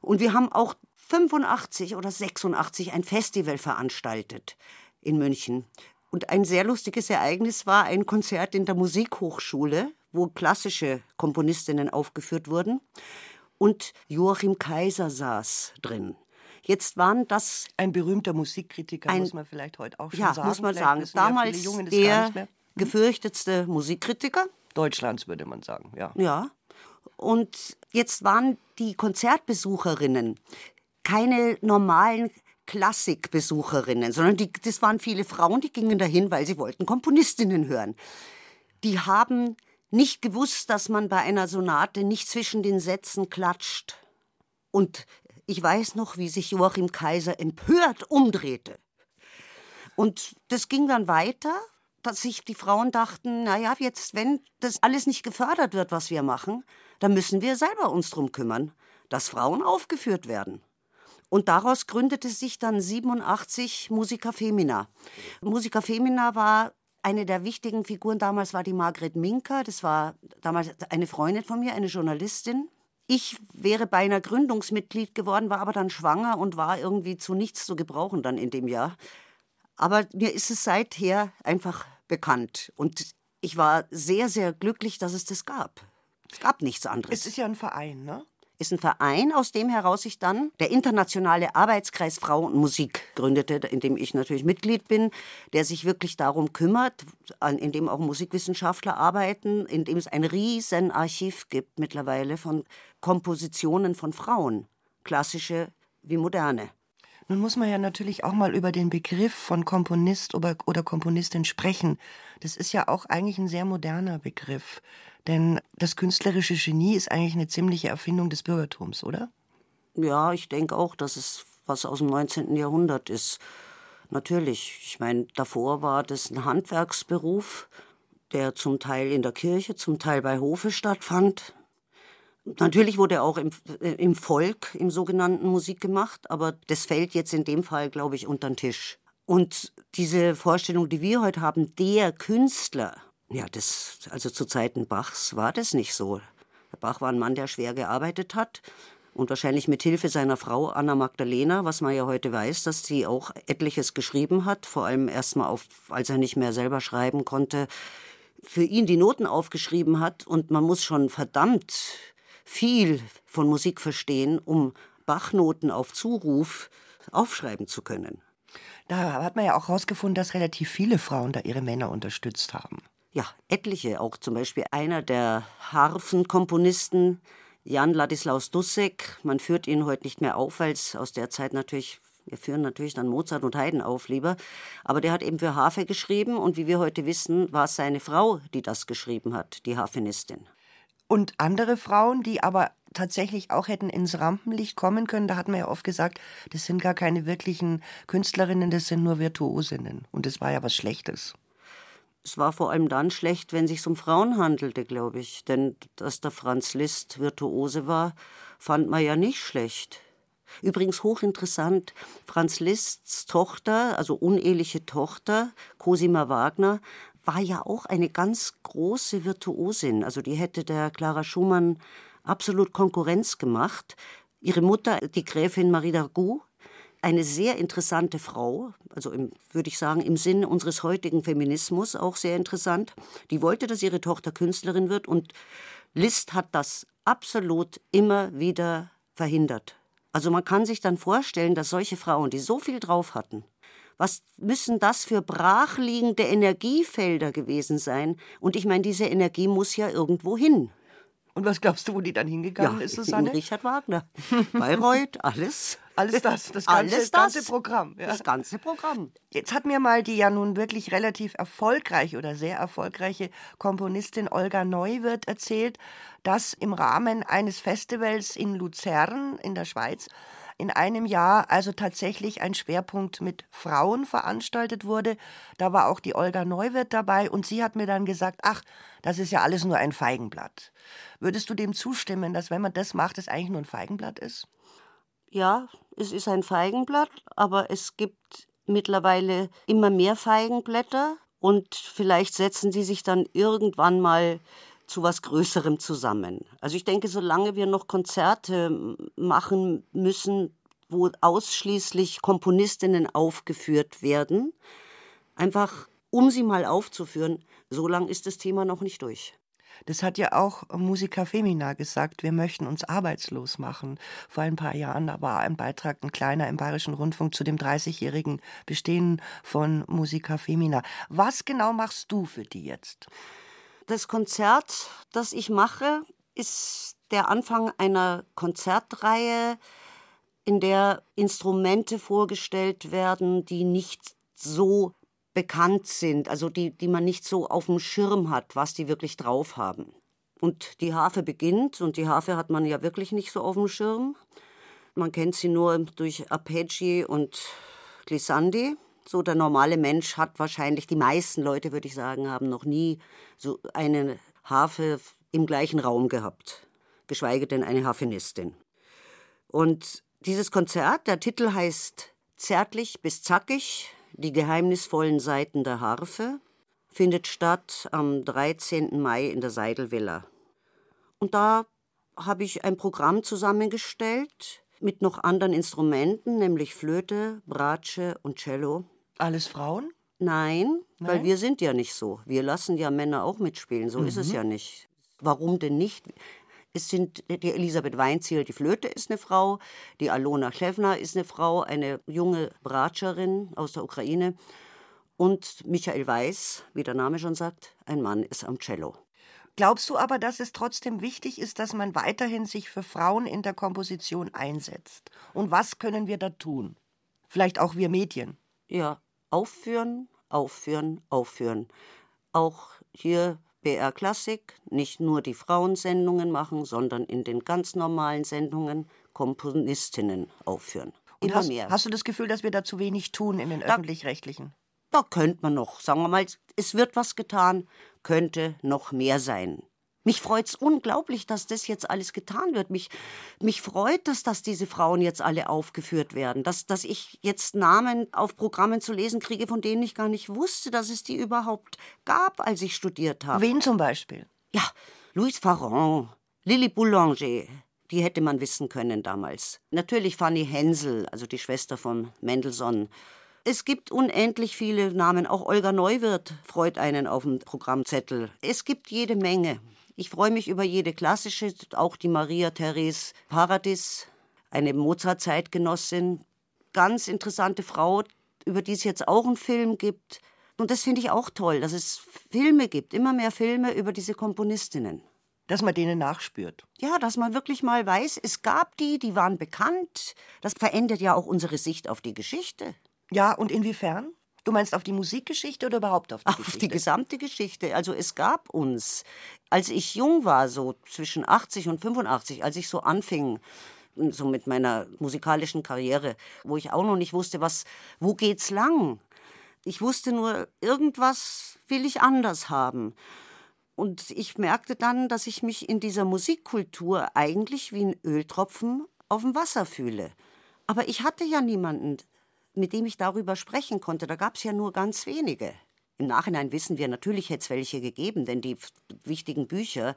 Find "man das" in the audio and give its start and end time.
282.61-282.93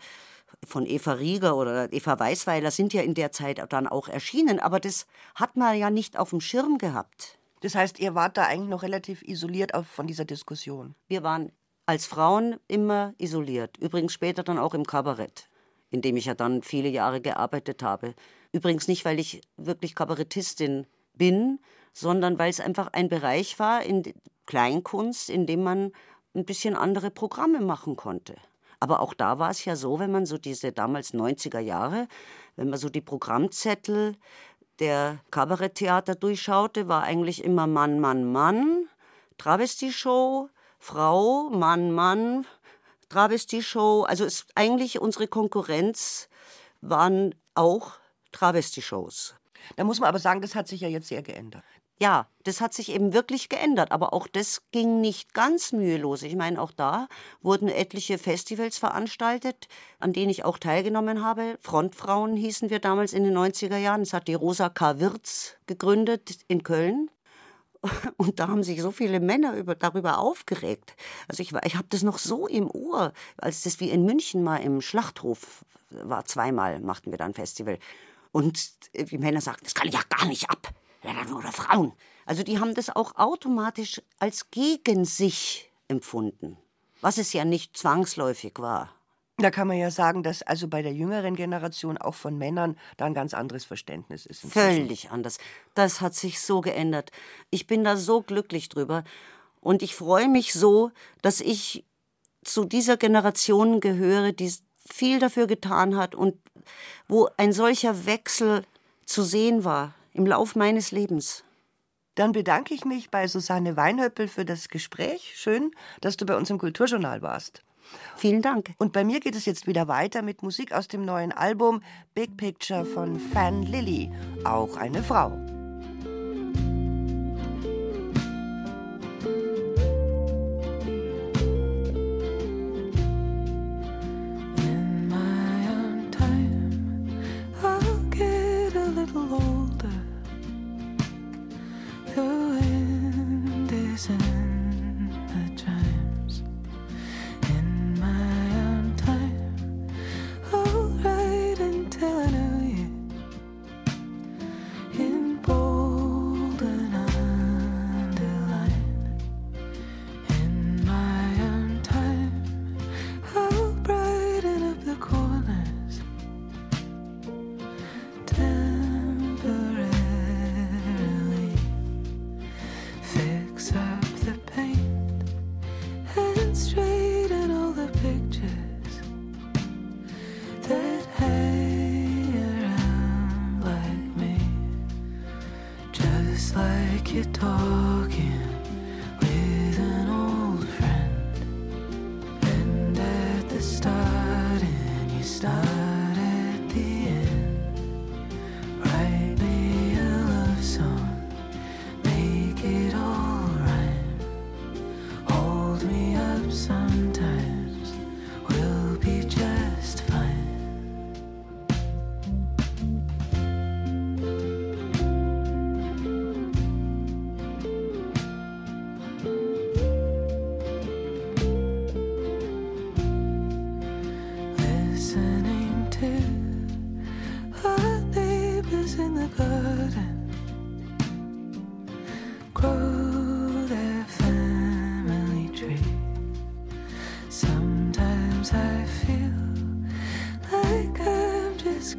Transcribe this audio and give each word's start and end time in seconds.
von 0.66 0.84
Eva 0.84 1.12
Rieger 1.12 1.56
oder 1.56 1.92
Eva 1.92 2.18
Weißweiler 2.18 2.72
sind 2.72 2.92
ja 2.92 3.02
in 3.02 3.14
der 3.14 3.30
Zeit 3.30 3.64
dann 3.72 3.86
auch 3.86 4.08
erschienen. 4.08 4.58
Aber 4.58 4.80
das 4.80 5.06
hat 5.36 5.56
man 5.56 5.78
ja 5.78 5.90
nicht 5.90 6.18
auf 6.18 6.30
dem 6.30 6.40
Schirm 6.40 6.78
gehabt. 6.78 7.38
Das 7.60 7.76
heißt, 7.76 8.00
ihr 8.00 8.16
wart 8.16 8.36
da 8.36 8.46
eigentlich 8.46 8.68
noch 8.68 8.82
relativ 8.82 9.22
isoliert 9.22 9.72
von 9.86 10.08
dieser 10.08 10.24
Diskussion. 10.24 10.96
Wir 11.06 11.22
waren 11.22 11.52
als 11.86 12.06
Frauen 12.06 12.56
immer 12.66 13.14
isoliert. 13.18 13.76
Übrigens 13.78 14.12
später 14.12 14.42
dann 14.42 14.58
auch 14.58 14.74
im 14.74 14.84
Kabarett, 14.84 15.48
in 15.90 16.02
dem 16.02 16.16
ich 16.16 16.24
ja 16.24 16.34
dann 16.34 16.62
viele 16.62 16.88
Jahre 16.88 17.20
gearbeitet 17.20 17.84
habe. 17.84 18.14
Übrigens 18.50 18.88
nicht, 18.88 19.04
weil 19.04 19.20
ich 19.20 19.40
wirklich 19.56 19.94
Kabarettistin 19.94 20.86
bin, 21.14 21.60
sondern 21.92 22.38
weil 22.38 22.50
es 22.50 22.60
einfach 22.60 22.88
ein 22.92 23.08
Bereich 23.08 23.58
war 23.58 23.82
in 23.82 24.02
Kleinkunst, 24.46 25.30
in 25.30 25.46
dem 25.46 25.62
man 25.62 25.92
ein 26.34 26.44
bisschen 26.44 26.74
andere 26.74 27.10
Programme 27.10 27.60
machen 27.60 27.96
konnte. 27.96 28.36
Aber 28.80 29.00
auch 29.00 29.14
da 29.14 29.38
war 29.38 29.50
es 29.50 29.64
ja 29.64 29.76
so, 29.76 29.98
wenn 30.00 30.10
man 30.10 30.26
so 30.26 30.38
diese 30.38 30.72
damals 30.72 31.14
90er 31.14 31.60
Jahre, 31.60 32.08
wenn 32.56 32.68
man 32.68 32.78
so 32.78 32.88
die 32.88 33.00
Programmzettel 33.00 34.16
der 34.80 35.20
Kabaretttheater 35.30 36.16
durchschaute, 36.16 36.88
war 36.88 37.04
eigentlich 37.04 37.44
immer 37.44 37.66
Mann, 37.68 38.00
Mann, 38.00 38.24
Mann, 38.24 38.88
Travestie-Show, 39.38 40.48
Frau, 40.78 41.50
Mann, 41.50 41.92
Mann, 41.92 42.44
Travestie-Show. 43.08 44.02
Also 44.02 44.24
ist 44.24 44.46
eigentlich 44.56 45.00
unsere 45.00 45.28
Konkurrenz 45.28 46.28
waren 46.80 47.34
auch 47.54 47.92
Travestie-Shows. 48.32 49.36
Da 49.76 49.84
muss 49.84 50.00
man 50.00 50.08
aber 50.08 50.18
sagen, 50.18 50.40
das 50.40 50.56
hat 50.56 50.66
sich 50.66 50.80
ja 50.80 50.88
jetzt 50.88 51.08
sehr 51.08 51.22
geändert. 51.22 51.62
Ja, 52.02 52.26
das 52.42 52.60
hat 52.60 52.74
sich 52.74 52.90
eben 52.90 53.12
wirklich 53.12 53.48
geändert, 53.48 53.92
aber 53.92 54.12
auch 54.12 54.26
das 54.26 54.62
ging 54.72 55.00
nicht 55.00 55.34
ganz 55.34 55.70
mühelos. 55.70 56.24
Ich 56.24 56.34
meine, 56.34 56.60
auch 56.60 56.72
da 56.72 57.06
wurden 57.42 57.68
etliche 57.68 58.18
Festivals 58.18 58.76
veranstaltet, 58.76 59.68
an 60.00 60.12
denen 60.12 60.28
ich 60.28 60.44
auch 60.44 60.58
teilgenommen 60.58 61.24
habe. 61.24 61.56
Frontfrauen 61.60 62.34
hießen 62.34 62.70
wir 62.70 62.80
damals 62.80 63.12
in 63.12 63.22
den 63.22 63.38
90er 63.38 63.76
Jahren. 63.76 64.00
Das 64.00 64.14
hat 64.14 64.26
die 64.26 64.34
Rosa 64.34 64.68
K. 64.68 64.98
Wirz 64.98 65.54
gegründet 65.68 66.38
in 66.48 66.64
Köln. 66.64 67.08
Und 68.16 68.40
da 68.40 68.48
haben 68.48 68.64
sich 68.64 68.82
so 68.82 68.90
viele 68.90 69.20
Männer 69.20 69.54
über, 69.54 69.76
darüber 69.76 70.18
aufgeregt. 70.18 70.96
Also 71.28 71.40
ich, 71.40 71.52
ich 71.64 71.76
habe 71.76 71.86
das 71.88 72.02
noch 72.02 72.18
so 72.18 72.48
im 72.48 72.68
Ohr, 72.68 73.12
als 73.36 73.62
das 73.62 73.78
wie 73.78 73.90
in 73.90 74.04
München 74.04 74.42
mal 74.42 74.56
im 74.56 74.80
Schlachthof 74.80 75.64
war. 75.90 76.24
Zweimal 76.24 76.80
machten 76.80 77.12
wir 77.12 77.18
da 77.18 77.26
ein 77.26 77.34
Festival. 77.34 77.78
Und 78.32 78.72
die 78.92 79.18
Männer 79.18 79.40
sagten, 79.40 79.62
das 79.62 79.74
kann 79.74 79.86
ich 79.86 79.94
ja 79.94 80.02
gar 80.08 80.26
nicht 80.26 80.50
ab. 80.50 80.74
Ja, 81.02 81.12
dann 81.12 81.28
nur 81.28 81.42
Frauen. 81.42 81.92
Also 82.26 82.42
die 82.42 82.58
haben 82.58 82.74
das 82.74 82.94
auch 82.94 83.16
automatisch 83.16 84.00
als 84.18 84.50
gegen 84.50 85.04
sich 85.04 85.70
empfunden. 85.88 86.56
Was 87.00 87.18
es 87.18 87.32
ja 87.32 87.44
nicht 87.44 87.76
zwangsläufig 87.76 88.54
war. 88.58 88.94
Da 89.38 89.50
kann 89.50 89.66
man 89.66 89.78
ja 89.78 89.90
sagen, 89.90 90.22
dass 90.22 90.42
also 90.42 90.68
bei 90.68 90.82
der 90.82 90.92
jüngeren 90.92 91.34
Generation 91.34 91.98
auch 91.98 92.14
von 92.14 92.38
Männern 92.38 92.76
da 92.96 93.06
ein 93.06 93.14
ganz 93.14 93.34
anderes 93.34 93.64
Verständnis 93.64 94.26
ist. 94.26 94.44
inzwischen. 94.44 94.76
Völlig 94.76 95.10
anders. 95.10 95.38
Das 95.74 96.00
hat 96.00 96.14
sich 96.14 96.40
so 96.40 96.60
geändert. 96.60 97.10
Ich 97.50 97.66
bin 97.66 97.82
da 97.82 97.96
so 97.96 98.22
glücklich 98.22 98.68
drüber. 98.68 99.02
Und 99.60 99.82
ich 99.82 99.96
freue 99.96 100.28
mich 100.28 100.52
so, 100.52 100.92
dass 101.22 101.40
ich 101.40 101.84
zu 102.44 102.64
dieser 102.64 102.96
Generation 102.96 103.80
gehöre, 103.80 104.32
die 104.32 104.52
viel 104.88 105.18
dafür 105.18 105.46
getan 105.46 105.96
hat 105.96 106.14
und 106.14 106.36
wo 107.08 107.28
ein 107.36 107.52
solcher 107.52 108.06
Wechsel 108.06 108.64
zu 109.06 109.22
sehen 109.22 109.64
war 109.64 109.94
im 110.12 110.26
Lauf 110.26 110.56
meines 110.56 110.90
Lebens. 110.90 111.44
Dann 112.14 112.32
bedanke 112.32 112.74
ich 112.74 112.84
mich 112.84 113.10
bei 113.10 113.26
Susanne 113.26 113.76
Weinhöppel 113.76 114.28
für 114.28 114.44
das 114.44 114.68
Gespräch. 114.68 115.32
Schön, 115.34 115.70
dass 116.00 116.16
du 116.16 116.26
bei 116.26 116.36
uns 116.36 116.50
im 116.50 116.58
Kulturjournal 116.58 117.22
warst. 117.22 117.62
Vielen 118.16 118.42
Dank. 118.42 118.72
Und 118.78 118.92
bei 118.92 119.04
mir 119.04 119.20
geht 119.20 119.34
es 119.34 119.44
jetzt 119.44 119.66
wieder 119.66 119.88
weiter 119.88 120.22
mit 120.22 120.42
Musik 120.42 120.72
aus 120.72 120.88
dem 120.88 121.04
neuen 121.04 121.32
Album 121.32 121.82
Big 122.14 122.36
Picture 122.36 122.84
von 122.84 123.18
Fan 123.18 123.62
Lily, 123.62 124.10
auch 124.44 124.76
eine 124.76 125.02
Frau. 125.02 125.61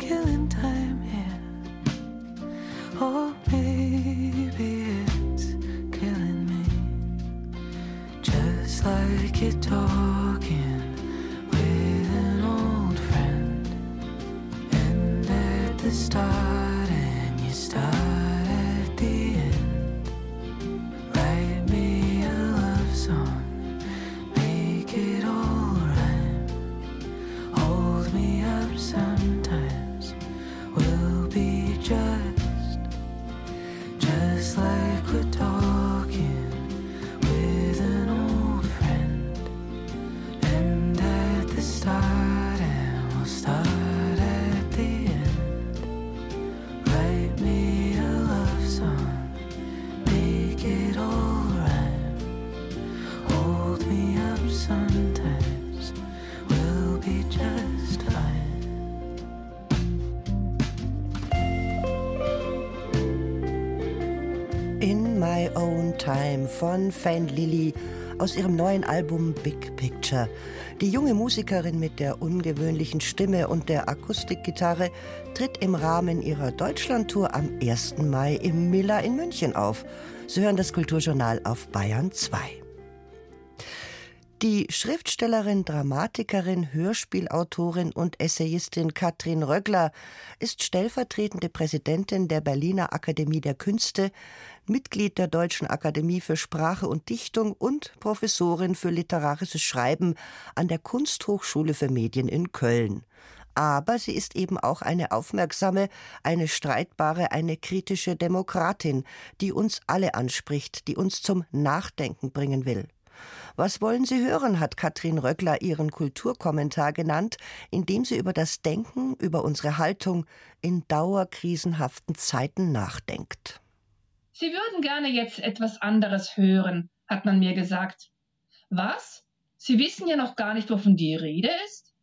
Killing 0.08 0.43
Time 66.04 66.50
von 66.50 66.92
Fan 66.92 67.30
Lily 67.30 67.74
aus 68.20 68.36
ihrem 68.36 68.58
neuen 68.58 68.84
Album 68.84 69.34
Big 69.42 69.74
Picture. 69.78 70.28
Die 70.82 70.90
junge 70.90 71.14
Musikerin 71.14 71.80
mit 71.80 72.00
der 72.00 72.22
ungewöhnlichen 72.22 73.00
Stimme 73.00 73.48
und 73.48 73.70
der 73.70 73.88
Akustikgitarre 73.88 74.90
tritt 75.34 75.60
im 75.60 75.76
Rahmen 75.76 76.22
ihrer 76.22 76.52
Deutschlandtour 76.52 77.34
am 77.34 77.50
1. 77.62 78.00
Mai 78.00 78.36
im 78.36 78.70
Miller 78.70 79.02
in 79.02 79.16
München 79.16 79.56
auf. 79.56 79.86
Sie 80.28 80.42
hören 80.42 80.58
das 80.58 80.74
Kulturjournal 80.74 81.40
auf 81.46 81.70
Bayern 81.70 82.12
2. 82.12 82.63
Die 84.44 84.68
Schriftstellerin, 84.70 85.64
Dramatikerin, 85.64 86.74
Hörspielautorin 86.74 87.94
und 87.94 88.20
Essayistin 88.20 88.94
Katrin 88.94 89.42
Röggler 89.42 89.94
ist 90.38 90.64
stellvertretende 90.64 91.48
Präsidentin 91.48 92.28
der 92.28 92.42
Berliner 92.42 92.92
Akademie 92.92 93.40
der 93.40 93.54
Künste, 93.54 94.12
Mitglied 94.66 95.18
der 95.18 95.30
Deutschen 95.30 95.68
Akademie 95.68 96.20
für 96.20 96.36
Sprache 96.36 96.90
und 96.90 97.08
Dichtung 97.08 97.54
und 97.54 97.94
Professorin 98.02 98.76
für 98.76 98.90
literarisches 98.90 99.62
Schreiben 99.62 100.16
an 100.56 100.68
der 100.68 100.80
Kunsthochschule 100.80 101.74
für 101.74 101.90
Medien 101.90 102.28
in 102.28 102.52
Köln. 102.52 103.06
Aber 103.56 103.98
sie 103.98 104.14
ist 104.14 104.36
eben 104.36 104.58
auch 104.58 104.82
eine 104.82 105.14
aufmerksame, 105.14 105.88
eine 106.22 106.50
streitbare, 106.50 107.32
eine 107.32 107.56
kritische 107.56 108.18
Demokratin, 108.18 109.06
die 109.40 109.54
uns 109.54 109.80
alle 109.88 110.16
anspricht, 110.16 110.90
die 110.90 110.98
uns 110.98 111.22
zum 111.22 111.46
Nachdenken 111.54 112.32
bringen 112.34 112.66
will. 112.66 112.90
Was 113.56 113.82
wollen 113.82 114.06
Sie 114.06 114.26
hören, 114.26 114.60
hat 114.60 114.78
Katrin 114.78 115.18
Röckler 115.18 115.62
ihren 115.62 115.92
Kulturkommentar 115.92 116.94
genannt, 116.94 117.38
in 117.72 117.86
dem 117.86 118.06
sie 118.06 118.18
über 118.18 118.34
das 118.34 118.62
Denken, 118.62 119.16
über 119.20 119.44
unsere 119.44 119.78
Haltung 119.78 120.26
in 120.62 120.84
dauerkrisenhaften 120.88 122.16
Zeiten 122.16 122.72
nachdenkt. 122.72 123.62
Sie 124.32 124.52
würden 124.52 124.82
gerne 124.82 125.10
jetzt 125.10 125.40
etwas 125.40 125.82
anderes 125.82 126.38
hören, 126.38 126.90
hat 127.08 127.26
man 127.26 127.40
mir 127.40 127.54
gesagt. 127.54 128.10
Was? 128.70 129.24
Sie 129.58 129.78
wissen 129.78 130.08
ja 130.08 130.16
noch 130.16 130.36
gar 130.36 130.54
nicht, 130.56 130.70
wovon 130.70 130.98
die 130.98 131.16
Rede 131.16 131.52
ist? 131.66 131.94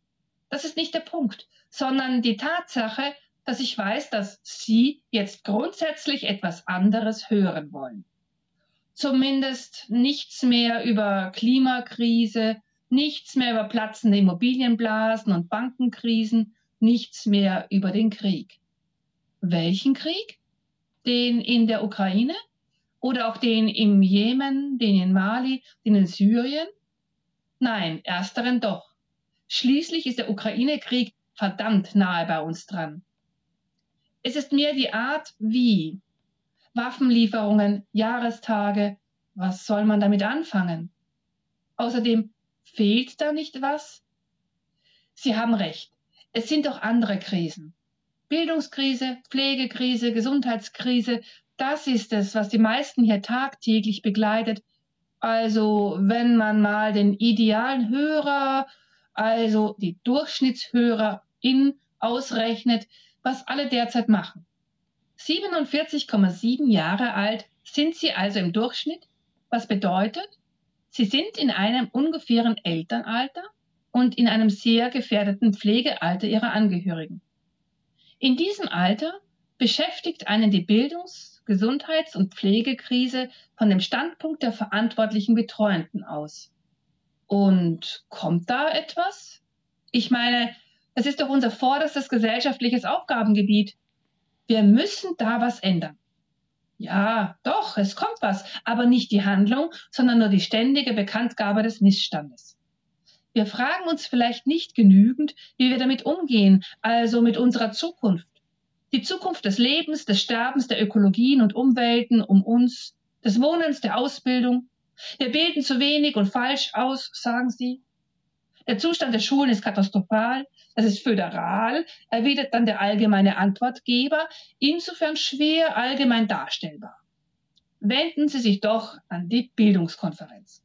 Das 0.49 0.65
ist 0.65 0.77
nicht 0.77 0.93
der 0.93 1.01
Punkt, 1.01 1.47
sondern 1.69 2.21
die 2.21 2.37
Tatsache, 2.37 3.13
dass 3.45 3.59
ich 3.59 3.77
weiß, 3.77 4.09
dass 4.09 4.39
Sie 4.43 5.03
jetzt 5.09 5.43
grundsätzlich 5.43 6.23
etwas 6.27 6.67
anderes 6.67 7.29
hören 7.29 7.71
wollen. 7.71 8.05
Zumindest 8.93 9.85
nichts 9.89 10.43
mehr 10.43 10.83
über 10.83 11.31
Klimakrise, 11.33 12.61
nichts 12.89 13.35
mehr 13.35 13.53
über 13.53 13.63
platzende 13.65 14.17
Immobilienblasen 14.17 15.33
und 15.33 15.49
Bankenkrisen, 15.49 16.55
nichts 16.79 17.25
mehr 17.25 17.67
über 17.69 17.91
den 17.91 18.09
Krieg. 18.09 18.59
Welchen 19.39 19.93
Krieg? 19.93 20.39
Den 21.05 21.41
in 21.41 21.67
der 21.67 21.83
Ukraine? 21.83 22.35
Oder 22.99 23.29
auch 23.29 23.37
den 23.37 23.67
im 23.67 24.03
Jemen, 24.03 24.77
den 24.77 25.01
in 25.01 25.13
Mali, 25.13 25.63
den 25.83 25.95
in 25.95 26.05
Syrien? 26.05 26.67
Nein, 27.57 28.01
ersteren 28.03 28.59
doch. 28.59 28.91
Schließlich 29.47 30.05
ist 30.05 30.19
der 30.19 30.29
Ukraine-Krieg 30.29 31.15
verdammt 31.33 31.95
nahe 31.95 32.27
bei 32.27 32.39
uns 32.39 32.67
dran. 32.67 33.03
Es 34.23 34.35
ist 34.35 34.51
mehr 34.51 34.73
die 34.73 34.93
Art, 34.93 35.33
wie. 35.39 35.99
Waffenlieferungen, 36.73 37.85
Jahrestage. 37.91 38.97
Was 39.35 39.65
soll 39.65 39.85
man 39.85 39.99
damit 39.99 40.23
anfangen? 40.23 40.91
Außerdem 41.77 42.31
fehlt 42.63 43.19
da 43.21 43.31
nicht 43.31 43.61
was? 43.61 44.03
Sie 45.13 45.35
haben 45.35 45.53
recht. 45.53 45.91
Es 46.33 46.47
sind 46.47 46.65
doch 46.65 46.81
andere 46.81 47.19
Krisen. 47.19 47.73
Bildungskrise, 48.29 49.17
Pflegekrise, 49.29 50.13
Gesundheitskrise, 50.13 51.21
das 51.57 51.85
ist 51.85 52.11
es, 52.13 52.33
was 52.33 52.49
die 52.49 52.57
meisten 52.57 53.03
hier 53.03 53.21
tagtäglich 53.21 54.01
begleitet. 54.01 54.63
Also 55.19 55.97
wenn 55.99 56.35
man 56.35 56.61
mal 56.61 56.93
den 56.93 57.13
idealen 57.13 57.89
Hörer, 57.89 58.65
also 59.13 59.75
die 59.77 59.99
Durchschnittshörerin 60.03 61.75
ausrechnet, 61.99 62.87
was 63.21 63.47
alle 63.47 63.69
derzeit 63.69 64.09
machen. 64.09 64.47
47,7 65.25 66.71
Jahre 66.71 67.13
alt 67.13 67.45
sind 67.63 67.95
sie 67.95 68.11
also 68.13 68.39
im 68.39 68.53
Durchschnitt, 68.53 69.07
was 69.49 69.67
bedeutet, 69.67 70.27
sie 70.89 71.05
sind 71.05 71.37
in 71.37 71.51
einem 71.51 71.89
ungefähren 71.91 72.57
Elternalter 72.63 73.43
und 73.91 74.17
in 74.17 74.27
einem 74.27 74.49
sehr 74.49 74.89
gefährdeten 74.89 75.53
Pflegealter 75.53 76.27
ihrer 76.27 76.53
Angehörigen. 76.53 77.21
In 78.19 78.37
diesem 78.37 78.67
Alter 78.67 79.13
beschäftigt 79.57 80.27
einen 80.27 80.51
die 80.51 80.61
Bildungs-, 80.61 81.41
Gesundheits- 81.45 82.15
und 82.15 82.33
Pflegekrise 82.33 83.29
von 83.57 83.69
dem 83.69 83.79
Standpunkt 83.79 84.43
der 84.43 84.53
verantwortlichen 84.53 85.35
Betreuenden 85.35 86.03
aus. 86.03 86.51
Und 87.27 88.05
kommt 88.09 88.49
da 88.49 88.69
etwas? 88.69 89.41
Ich 89.91 90.11
meine, 90.11 90.55
das 90.95 91.05
ist 91.05 91.21
doch 91.21 91.29
unser 91.29 91.51
vorderstes 91.51 92.09
gesellschaftliches 92.09 92.85
Aufgabengebiet. 92.85 93.75
Wir 94.47 94.63
müssen 94.63 95.11
da 95.17 95.41
was 95.41 95.59
ändern. 95.59 95.97
Ja, 96.77 97.37
doch, 97.43 97.77
es 97.77 97.95
kommt 97.95 98.17
was, 98.21 98.43
aber 98.63 98.87
nicht 98.87 99.11
die 99.11 99.23
Handlung, 99.23 99.71
sondern 99.91 100.17
nur 100.17 100.29
die 100.29 100.39
ständige 100.39 100.93
Bekanntgabe 100.93 101.61
des 101.61 101.79
Missstandes. 101.79 102.57
Wir 103.33 103.45
fragen 103.45 103.87
uns 103.87 104.07
vielleicht 104.07 104.47
nicht 104.47 104.75
genügend, 104.75 105.35
wie 105.57 105.69
wir 105.69 105.77
damit 105.77 106.05
umgehen, 106.05 106.63
also 106.81 107.21
mit 107.21 107.37
unserer 107.37 107.71
Zukunft. 107.71 108.27
Die 108.93 109.03
Zukunft 109.03 109.45
des 109.45 109.57
Lebens, 109.57 110.05
des 110.05 110.21
Sterbens, 110.21 110.67
der 110.67 110.81
Ökologien 110.81 111.41
und 111.41 111.55
Umwelten 111.55 112.21
um 112.21 112.43
uns, 112.43 112.95
des 113.23 113.39
Wohnens, 113.39 113.79
der 113.79 113.97
Ausbildung. 113.97 114.67
Wir 115.17 115.31
bilden 115.31 115.61
zu 115.61 115.79
wenig 115.79 116.15
und 116.15 116.25
falsch 116.25 116.71
aus, 116.73 117.09
sagen 117.13 117.51
sie. 117.51 117.81
Der 118.67 118.77
Zustand 118.77 119.13
der 119.13 119.19
Schulen 119.19 119.49
ist 119.49 119.63
katastrophal, 119.63 120.45
das 120.75 120.85
ist 120.85 121.03
föderal, 121.03 121.85
erwidert 122.09 122.53
dann 122.53 122.65
der 122.65 122.81
allgemeine 122.81 123.37
Antwortgeber, 123.37 124.27
insofern 124.59 125.17
schwer 125.17 125.77
allgemein 125.77 126.27
darstellbar. 126.27 126.97
Wenden 127.79 128.27
Sie 128.27 128.39
sich 128.39 128.61
doch 128.61 128.97
an 129.09 129.27
die 129.27 129.51
Bildungskonferenz. 129.55 130.63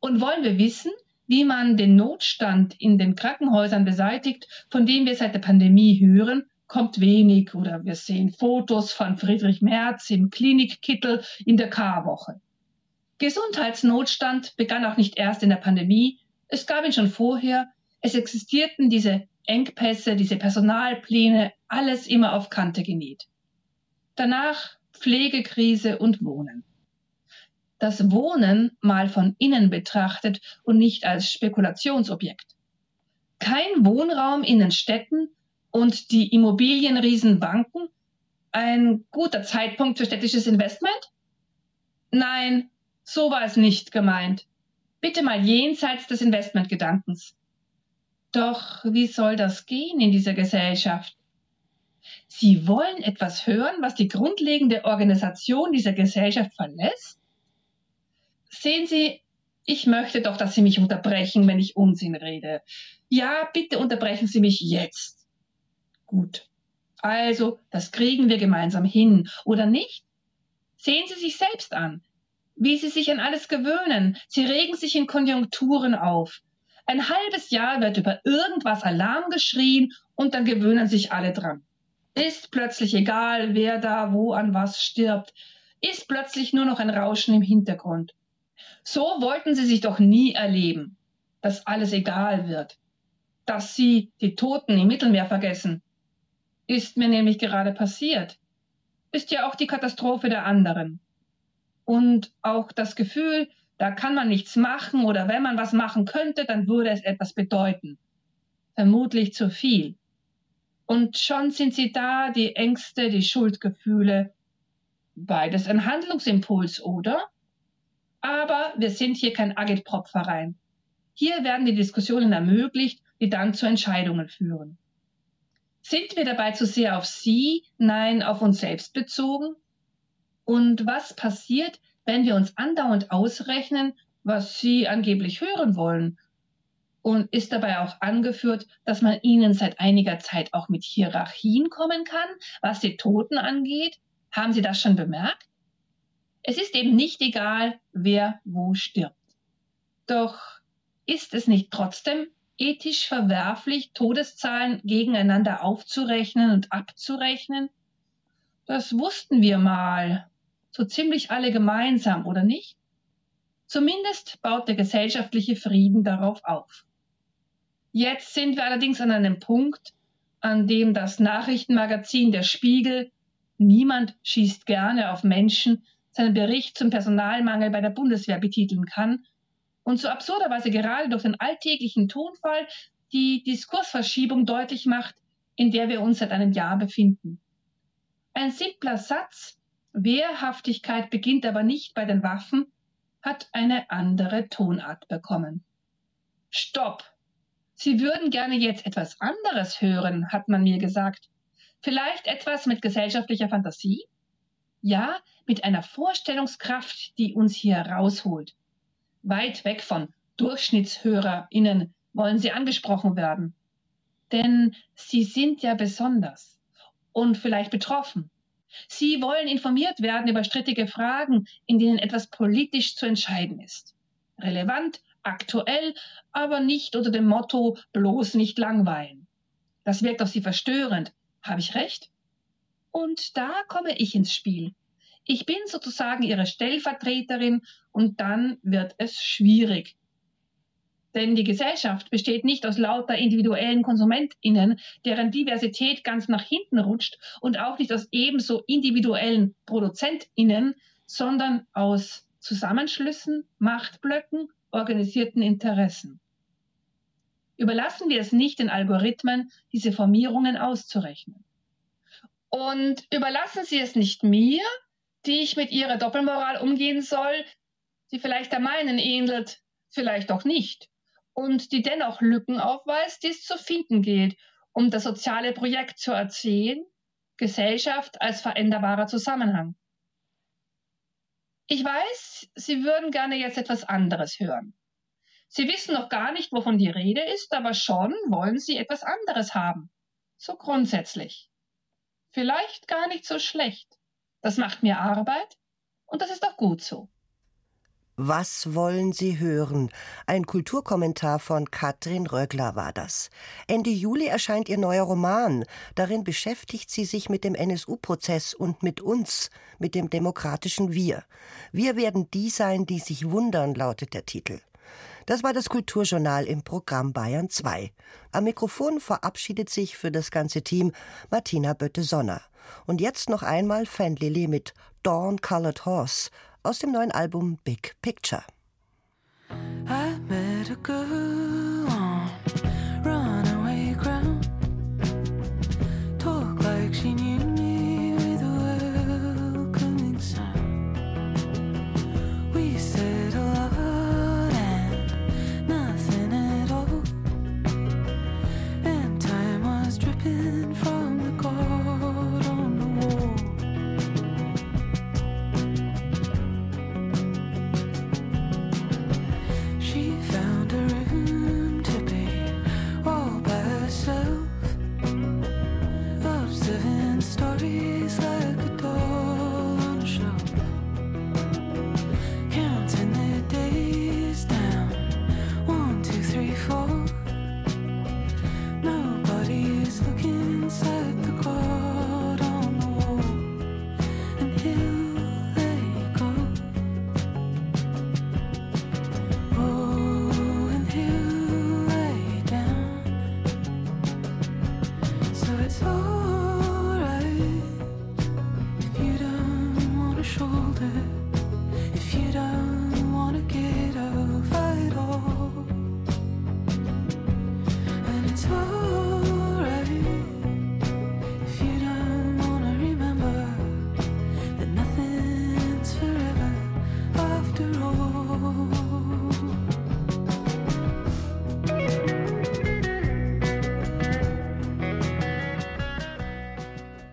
Und 0.00 0.20
wollen 0.20 0.44
wir 0.44 0.58
wissen, 0.58 0.92
wie 1.26 1.44
man 1.44 1.76
den 1.76 1.96
Notstand 1.96 2.74
in 2.78 2.98
den 2.98 3.14
Krankenhäusern 3.14 3.84
beseitigt, 3.84 4.46
von 4.70 4.84
dem 4.84 5.06
wir 5.06 5.14
seit 5.14 5.34
der 5.34 5.38
Pandemie 5.38 5.98
hören, 6.00 6.44
kommt 6.66 7.00
wenig 7.00 7.54
oder 7.54 7.84
wir 7.84 7.94
sehen 7.94 8.30
Fotos 8.30 8.92
von 8.92 9.16
Friedrich 9.16 9.62
Merz 9.62 10.10
im 10.10 10.30
Klinikkittel 10.30 11.22
in 11.44 11.56
der 11.56 11.70
Karwoche. 11.70 12.40
Gesundheitsnotstand 13.18 14.56
begann 14.56 14.84
auch 14.84 14.96
nicht 14.96 15.16
erst 15.16 15.42
in 15.42 15.50
der 15.50 15.56
Pandemie, 15.56 16.18
es 16.52 16.66
gab 16.66 16.84
ihn 16.84 16.92
schon 16.92 17.08
vorher. 17.08 17.72
Es 18.02 18.14
existierten 18.14 18.90
diese 18.90 19.26
Engpässe, 19.46 20.16
diese 20.16 20.36
Personalpläne, 20.36 21.52
alles 21.66 22.06
immer 22.06 22.34
auf 22.34 22.50
Kante 22.50 22.82
genäht. 22.82 23.26
Danach 24.16 24.76
Pflegekrise 24.92 25.98
und 25.98 26.22
Wohnen. 26.22 26.62
Das 27.78 28.10
Wohnen 28.10 28.76
mal 28.82 29.08
von 29.08 29.34
innen 29.38 29.70
betrachtet 29.70 30.40
und 30.62 30.76
nicht 30.76 31.04
als 31.04 31.32
Spekulationsobjekt. 31.32 32.54
Kein 33.38 33.84
Wohnraum 33.86 34.44
in 34.44 34.58
den 34.58 34.70
Städten 34.70 35.30
und 35.70 36.10
die 36.10 36.28
Immobilienriesen 36.28 37.40
Banken? 37.40 37.88
Ein 38.52 39.06
guter 39.10 39.42
Zeitpunkt 39.42 39.98
für 39.98 40.04
städtisches 40.04 40.46
Investment? 40.46 41.12
Nein, 42.10 42.68
so 43.04 43.30
war 43.30 43.42
es 43.42 43.56
nicht 43.56 43.90
gemeint. 43.90 44.46
Bitte 45.02 45.24
mal 45.24 45.44
jenseits 45.44 46.06
des 46.06 46.20
Investmentgedankens. 46.22 47.36
Doch 48.30 48.84
wie 48.84 49.08
soll 49.08 49.34
das 49.34 49.66
gehen 49.66 50.00
in 50.00 50.12
dieser 50.12 50.32
Gesellschaft? 50.32 51.16
Sie 52.28 52.68
wollen 52.68 53.02
etwas 53.02 53.48
hören, 53.48 53.82
was 53.82 53.96
die 53.96 54.06
grundlegende 54.06 54.84
Organisation 54.84 55.72
dieser 55.72 55.92
Gesellschaft 55.92 56.54
verlässt? 56.54 57.18
Sehen 58.48 58.86
Sie, 58.86 59.20
ich 59.64 59.88
möchte 59.88 60.22
doch, 60.22 60.36
dass 60.36 60.54
Sie 60.54 60.62
mich 60.62 60.78
unterbrechen, 60.78 61.48
wenn 61.48 61.58
ich 61.58 61.76
Unsinn 61.76 62.14
rede. 62.14 62.62
Ja, 63.08 63.50
bitte 63.52 63.80
unterbrechen 63.80 64.28
Sie 64.28 64.40
mich 64.40 64.60
jetzt. 64.60 65.26
Gut. 66.06 66.48
Also, 66.98 67.58
das 67.70 67.90
kriegen 67.90 68.28
wir 68.28 68.38
gemeinsam 68.38 68.84
hin, 68.84 69.28
oder 69.44 69.66
nicht? 69.66 70.04
Sehen 70.76 71.06
Sie 71.08 71.18
sich 71.18 71.36
selbst 71.36 71.72
an 71.72 72.04
wie 72.56 72.76
sie 72.76 72.88
sich 72.88 73.10
an 73.10 73.20
alles 73.20 73.48
gewöhnen. 73.48 74.16
Sie 74.28 74.44
regen 74.44 74.76
sich 74.76 74.96
in 74.96 75.06
Konjunkturen 75.06 75.94
auf. 75.94 76.40
Ein 76.86 77.08
halbes 77.08 77.50
Jahr 77.50 77.80
wird 77.80 77.96
über 77.96 78.20
irgendwas 78.24 78.82
Alarm 78.82 79.30
geschrien 79.30 79.92
und 80.14 80.34
dann 80.34 80.44
gewöhnen 80.44 80.88
sich 80.88 81.12
alle 81.12 81.32
dran. 81.32 81.62
Ist 82.14 82.50
plötzlich 82.50 82.94
egal, 82.94 83.54
wer 83.54 83.78
da 83.78 84.12
wo 84.12 84.32
an 84.32 84.52
was 84.52 84.82
stirbt. 84.82 85.32
Ist 85.80 86.08
plötzlich 86.08 86.52
nur 86.52 86.64
noch 86.64 86.78
ein 86.78 86.90
Rauschen 86.90 87.34
im 87.34 87.42
Hintergrund. 87.42 88.12
So 88.84 89.00
wollten 89.20 89.54
sie 89.54 89.64
sich 89.64 89.80
doch 89.80 89.98
nie 89.98 90.32
erleben, 90.32 90.96
dass 91.40 91.66
alles 91.66 91.92
egal 91.92 92.48
wird. 92.48 92.78
Dass 93.46 93.74
sie 93.74 94.12
die 94.20 94.34
Toten 94.34 94.78
im 94.78 94.88
Mittelmeer 94.88 95.26
vergessen. 95.26 95.82
Ist 96.66 96.96
mir 96.96 97.08
nämlich 97.08 97.38
gerade 97.38 97.72
passiert. 97.72 98.38
Ist 99.10 99.30
ja 99.30 99.48
auch 99.48 99.54
die 99.54 99.66
Katastrophe 99.66 100.28
der 100.28 100.44
anderen 100.46 101.00
und 101.84 102.32
auch 102.42 102.72
das 102.72 102.96
Gefühl, 102.96 103.48
da 103.78 103.90
kann 103.90 104.14
man 104.14 104.28
nichts 104.28 104.56
machen 104.56 105.04
oder 105.04 105.28
wenn 105.28 105.42
man 105.42 105.56
was 105.56 105.72
machen 105.72 106.04
könnte, 106.04 106.44
dann 106.44 106.68
würde 106.68 106.90
es 106.90 107.02
etwas 107.02 107.32
bedeuten. 107.32 107.98
Vermutlich 108.74 109.34
zu 109.34 109.50
viel. 109.50 109.96
Und 110.86 111.18
schon 111.18 111.50
sind 111.50 111.74
sie 111.74 111.92
da, 111.92 112.30
die 112.30 112.54
Ängste, 112.56 113.10
die 113.10 113.22
Schuldgefühle. 113.22 114.32
Beides 115.14 115.66
ein 115.66 115.84
Handlungsimpuls, 115.84 116.82
oder? 116.82 117.24
Aber 118.20 118.72
wir 118.76 118.90
sind 118.90 119.16
hier 119.16 119.32
kein 119.32 119.56
Agitprop-Verein. 119.56 120.56
Hier 121.14 121.44
werden 121.44 121.66
die 121.66 121.74
Diskussionen 121.74 122.32
ermöglicht, 122.32 123.02
die 123.20 123.28
dann 123.28 123.52
zu 123.52 123.66
Entscheidungen 123.66 124.28
führen. 124.28 124.78
Sind 125.82 126.16
wir 126.16 126.24
dabei 126.24 126.52
zu 126.52 126.64
sehr 126.64 126.96
auf 126.96 127.04
Sie, 127.04 127.64
nein, 127.76 128.22
auf 128.22 128.40
uns 128.40 128.60
selbst 128.60 128.94
bezogen? 128.94 129.56
Und 130.52 130.84
was 130.84 131.16
passiert, 131.16 131.80
wenn 132.04 132.26
wir 132.26 132.34
uns 132.34 132.58
andauernd 132.58 133.10
ausrechnen, 133.10 133.94
was 134.22 134.60
sie 134.60 134.86
angeblich 134.86 135.40
hören 135.40 135.76
wollen? 135.76 136.18
Und 137.00 137.32
ist 137.32 137.52
dabei 137.52 137.78
auch 137.78 138.02
angeführt, 138.02 138.66
dass 138.84 139.00
man 139.00 139.18
ihnen 139.22 139.54
seit 139.54 139.80
einiger 139.80 140.18
Zeit 140.18 140.52
auch 140.52 140.68
mit 140.68 140.84
Hierarchien 140.84 141.70
kommen 141.70 142.04
kann, 142.04 142.28
was 142.60 142.80
die 142.80 142.98
Toten 142.98 143.38
angeht? 143.38 143.96
Haben 144.30 144.52
Sie 144.52 144.60
das 144.60 144.78
schon 144.78 144.94
bemerkt? 144.94 145.48
Es 146.42 146.58
ist 146.58 146.74
eben 146.74 146.96
nicht 146.96 147.22
egal, 147.22 147.80
wer 147.94 148.38
wo 148.44 148.74
stirbt. 148.74 149.16
Doch 150.06 150.38
ist 151.06 151.32
es 151.32 151.46
nicht 151.46 151.70
trotzdem 151.70 152.26
ethisch 152.58 153.08
verwerflich, 153.08 153.92
Todeszahlen 153.94 154.82
gegeneinander 154.84 155.64
aufzurechnen 155.64 156.50
und 156.50 156.70
abzurechnen? 156.72 157.70
Das 158.66 158.98
wussten 158.98 159.40
wir 159.40 159.56
mal, 159.56 160.28
so 160.72 160.84
ziemlich 160.84 161.30
alle 161.30 161.52
gemeinsam, 161.52 162.26
oder 162.26 162.42
nicht? 162.42 162.76
Zumindest 163.66 164.42
baut 164.42 164.68
der 164.68 164.74
gesellschaftliche 164.74 165.56
Frieden 165.56 166.02
darauf 166.02 166.44
auf. 166.44 166.84
Jetzt 167.92 168.34
sind 168.34 168.56
wir 168.56 168.64
allerdings 168.64 169.00
an 169.00 169.10
einem 169.10 169.38
Punkt, 169.38 169.92
an 170.40 170.66
dem 170.66 170.92
das 170.92 171.20
Nachrichtenmagazin 171.20 172.32
Der 172.32 172.42
Spiegel 172.42 173.12
Niemand 173.58 174.16
schießt 174.22 174.66
gerne 174.66 175.12
auf 175.12 175.22
Menschen 175.22 175.84
seinen 176.10 176.34
Bericht 176.34 176.76
zum 176.76 176.90
Personalmangel 176.90 177.70
bei 177.70 177.80
der 177.80 177.90
Bundeswehr 177.90 178.38
betiteln 178.38 178.86
kann 178.86 179.24
und 179.84 179.98
so 179.98 180.08
absurderweise 180.08 180.70
gerade 180.70 181.08
durch 181.08 181.22
den 181.22 181.38
alltäglichen 181.38 182.08
Tonfall 182.08 182.66
die 183.12 183.42
Diskursverschiebung 183.44 184.46
deutlich 184.46 184.86
macht, 184.86 185.14
in 185.54 185.70
der 185.70 185.88
wir 185.88 186.02
uns 186.02 186.18
seit 186.18 186.32
einem 186.32 186.52
Jahr 186.52 186.76
befinden. 186.76 187.40
Ein 188.34 188.50
simpler 188.50 188.96
Satz, 188.96 189.58
Wehrhaftigkeit 189.92 191.10
beginnt 191.10 191.44
aber 191.44 191.62
nicht 191.62 191.94
bei 191.94 192.04
den 192.04 192.22
Waffen, 192.22 192.72
hat 193.20 193.48
eine 193.52 193.90
andere 193.90 194.48
Tonart 194.48 195.06
bekommen. 195.08 195.64
Stopp! 196.50 197.04
Sie 197.74 198.00
würden 198.00 198.30
gerne 198.30 198.56
jetzt 198.56 198.86
etwas 198.86 199.20
anderes 199.20 199.80
hören, 199.80 200.30
hat 200.30 200.48
man 200.48 200.62
mir 200.62 200.78
gesagt. 200.78 201.28
Vielleicht 201.80 202.26
etwas 202.26 202.66
mit 202.66 202.80
gesellschaftlicher 202.80 203.48
Fantasie? 203.48 204.04
Ja, 204.82 205.16
mit 205.46 205.64
einer 205.64 205.82
Vorstellungskraft, 205.82 207.16
die 207.18 207.34
uns 207.34 207.54
hier 207.54 207.78
rausholt. 207.78 208.54
Weit 209.22 209.64
weg 209.64 209.82
von 209.82 210.12
DurchschnittshörerInnen 210.36 211.94
wollen 212.12 212.38
sie 212.38 212.52
angesprochen 212.52 213.16
werden. 213.16 213.54
Denn 214.30 214.74
sie 214.94 215.24
sind 215.24 215.62
ja 215.62 215.74
besonders 215.74 216.58
und 217.12 217.36
vielleicht 217.36 217.70
betroffen. 217.70 218.30
Sie 218.88 219.22
wollen 219.22 219.48
informiert 219.48 220.00
werden 220.02 220.28
über 220.28 220.44
strittige 220.44 220.86
Fragen, 220.86 221.46
in 221.66 221.78
denen 221.78 221.98
etwas 221.98 222.28
politisch 222.28 222.96
zu 222.96 223.06
entscheiden 223.06 223.60
ist. 223.60 223.94
Relevant, 224.38 225.00
aktuell, 225.22 225.94
aber 226.32 226.60
nicht 226.60 226.96
unter 226.96 227.10
dem 227.10 227.26
Motto 227.26 227.78
bloß 227.92 228.34
nicht 228.34 228.58
langweilen. 228.58 229.26
Das 229.84 230.02
wirkt 230.02 230.22
auf 230.22 230.28
sie 230.28 230.42
verstörend. 230.42 231.12
Habe 231.42 231.60
ich 231.60 231.74
recht? 231.74 232.10
Und 232.90 233.36
da 233.36 233.62
komme 233.68 233.96
ich 233.98 234.14
ins 234.14 234.32
Spiel. 234.32 234.74
Ich 235.24 235.46
bin 235.46 235.56
sozusagen 235.66 236.22
ihre 236.22 236.46
Stellvertreterin 236.46 237.62
und 237.92 238.20
dann 238.20 238.58
wird 238.62 238.94
es 238.98 239.22
schwierig. 239.22 239.96
Denn 241.14 241.34
die 241.34 241.44
Gesellschaft 241.44 242.10
besteht 242.10 242.44
nicht 242.44 242.64
aus 242.64 242.78
lauter 242.78 243.16
individuellen 243.16 243.82
KonsumentInnen, 243.82 244.80
deren 245.04 245.30
Diversität 245.30 246.04
ganz 246.04 246.28
nach 246.28 246.42
hinten 246.42 246.78
rutscht 246.78 247.18
und 247.40 247.58
auch 247.58 247.78
nicht 247.78 247.92
aus 247.92 248.08
ebenso 248.12 248.62
individuellen 248.66 249.54
ProduzentInnen, 249.66 250.74
sondern 251.04 251.66
aus 251.74 252.26
Zusammenschlüssen, 252.38 253.46
Machtblöcken, 253.58 254.48
organisierten 254.70 255.42
Interessen. 255.42 256.18
Überlassen 257.58 258.08
wir 258.08 258.18
es 258.18 258.32
nicht 258.32 258.58
den 258.58 258.70
Algorithmen, 258.70 259.52
diese 259.72 259.92
Formierungen 259.92 260.56
auszurechnen. 260.56 261.44
Und 262.48 263.06
überlassen 263.14 263.64
Sie 263.64 263.78
es 263.78 263.94
nicht 263.94 264.24
mir, 264.24 264.62
die 265.26 265.40
ich 265.40 265.56
mit 265.56 265.70
ihrer 265.70 265.98
Doppelmoral 265.98 266.56
umgehen 266.60 267.02
soll, 267.02 267.44
die 268.10 268.18
vielleicht 268.18 268.52
der 268.52 268.60
meinen 268.60 268.98
ähnelt, 268.98 269.60
vielleicht 269.90 270.32
auch 270.32 270.44
nicht 270.44 270.90
und 271.34 271.72
die 271.72 271.82
dennoch 271.82 272.20
Lücken 272.20 272.60
aufweist, 272.60 273.22
die 273.22 273.28
es 273.28 273.44
zu 273.44 273.56
finden 273.56 274.02
gilt, 274.02 274.36
um 274.72 274.90
das 274.90 275.04
soziale 275.04 275.52
Projekt 275.52 275.98
zu 275.98 276.12
erzählen, 276.12 276.84
Gesellschaft 277.36 278.20
als 278.20 278.40
veränderbarer 278.40 279.06
Zusammenhang. 279.06 279.74
Ich 281.66 281.84
weiß, 281.84 282.50
Sie 282.54 282.84
würden 282.84 283.10
gerne 283.10 283.36
jetzt 283.36 283.58
etwas 283.58 283.84
anderes 283.84 284.38
hören. 284.38 284.76
Sie 285.48 285.68
wissen 285.68 285.94
noch 285.94 286.08
gar 286.08 286.32
nicht, 286.32 286.52
wovon 286.52 286.78
die 286.78 286.88
Rede 286.88 287.22
ist, 287.22 287.52
aber 287.52 287.74
schon 287.74 288.12
wollen 288.28 288.58
Sie 288.58 288.76
etwas 288.76 289.02
anderes 289.02 289.54
haben. 289.54 289.90
So 290.38 290.56
grundsätzlich. 290.56 291.50
Vielleicht 292.30 292.88
gar 292.88 293.06
nicht 293.08 293.26
so 293.26 293.38
schlecht. 293.38 293.98
Das 294.40 294.56
macht 294.56 294.82
mir 294.82 294.98
Arbeit 294.98 295.58
und 296.06 296.22
das 296.22 296.30
ist 296.30 296.44
auch 296.46 296.56
gut 296.56 296.82
so. 296.82 297.11
Was 298.16 298.74
wollen 298.74 299.14
Sie 299.14 299.38
hören? 299.38 299.90
Ein 300.26 300.44
Kulturkommentar 300.44 301.38
von 301.38 301.70
Katrin 301.70 302.26
Rögler 302.26 302.76
war 302.76 302.92
das. 302.92 303.30
Ende 303.68 303.88
Juli 303.88 304.26
erscheint 304.26 304.68
ihr 304.68 304.76
neuer 304.76 305.04
Roman. 305.04 305.64
Darin 305.94 306.22
beschäftigt 306.22 306.90
sie 306.90 307.06
sich 307.06 307.30
mit 307.30 307.42
dem 307.42 307.54
NSU-Prozess 307.54 308.52
und 308.52 308.82
mit 308.82 309.00
uns, 309.00 309.48
mit 309.78 309.94
dem 309.94 310.10
demokratischen 310.10 310.92
Wir. 310.92 311.24
Wir 311.72 311.96
werden 311.96 312.30
die 312.32 312.50
sein, 312.50 312.84
die 312.84 312.98
sich 312.98 313.30
wundern, 313.30 313.74
lautet 313.74 314.12
der 314.12 314.26
Titel. 314.26 314.60
Das 315.24 315.42
war 315.42 315.54
das 315.54 315.70
Kulturjournal 315.70 316.44
im 316.44 316.62
Programm 316.64 317.14
Bayern 317.14 317.48
2. 317.48 317.94
Am 318.32 318.44
Mikrofon 318.44 319.00
verabschiedet 319.00 319.70
sich 319.70 319.96
für 319.96 320.12
das 320.12 320.30
ganze 320.30 320.60
Team 320.60 320.92
Martina 321.30 321.72
Bötte-Sonner. 321.72 322.42
Und 322.84 323.00
jetzt 323.00 323.30
noch 323.30 323.42
einmal 323.42 323.86
Fan 323.86 324.16
Lily 324.16 324.48
mit 324.48 324.74
Dawn 325.02 325.40
Colored 325.40 325.86
Horse 325.86 326.30
aus 326.62 326.78
dem 326.78 326.92
neuen 326.92 327.10
Album 327.10 327.58
Big 327.64 327.94
Picture. 328.02 328.44
I 329.50 330.18
met 330.28 330.70
a 330.70 330.76
girl 330.82 331.71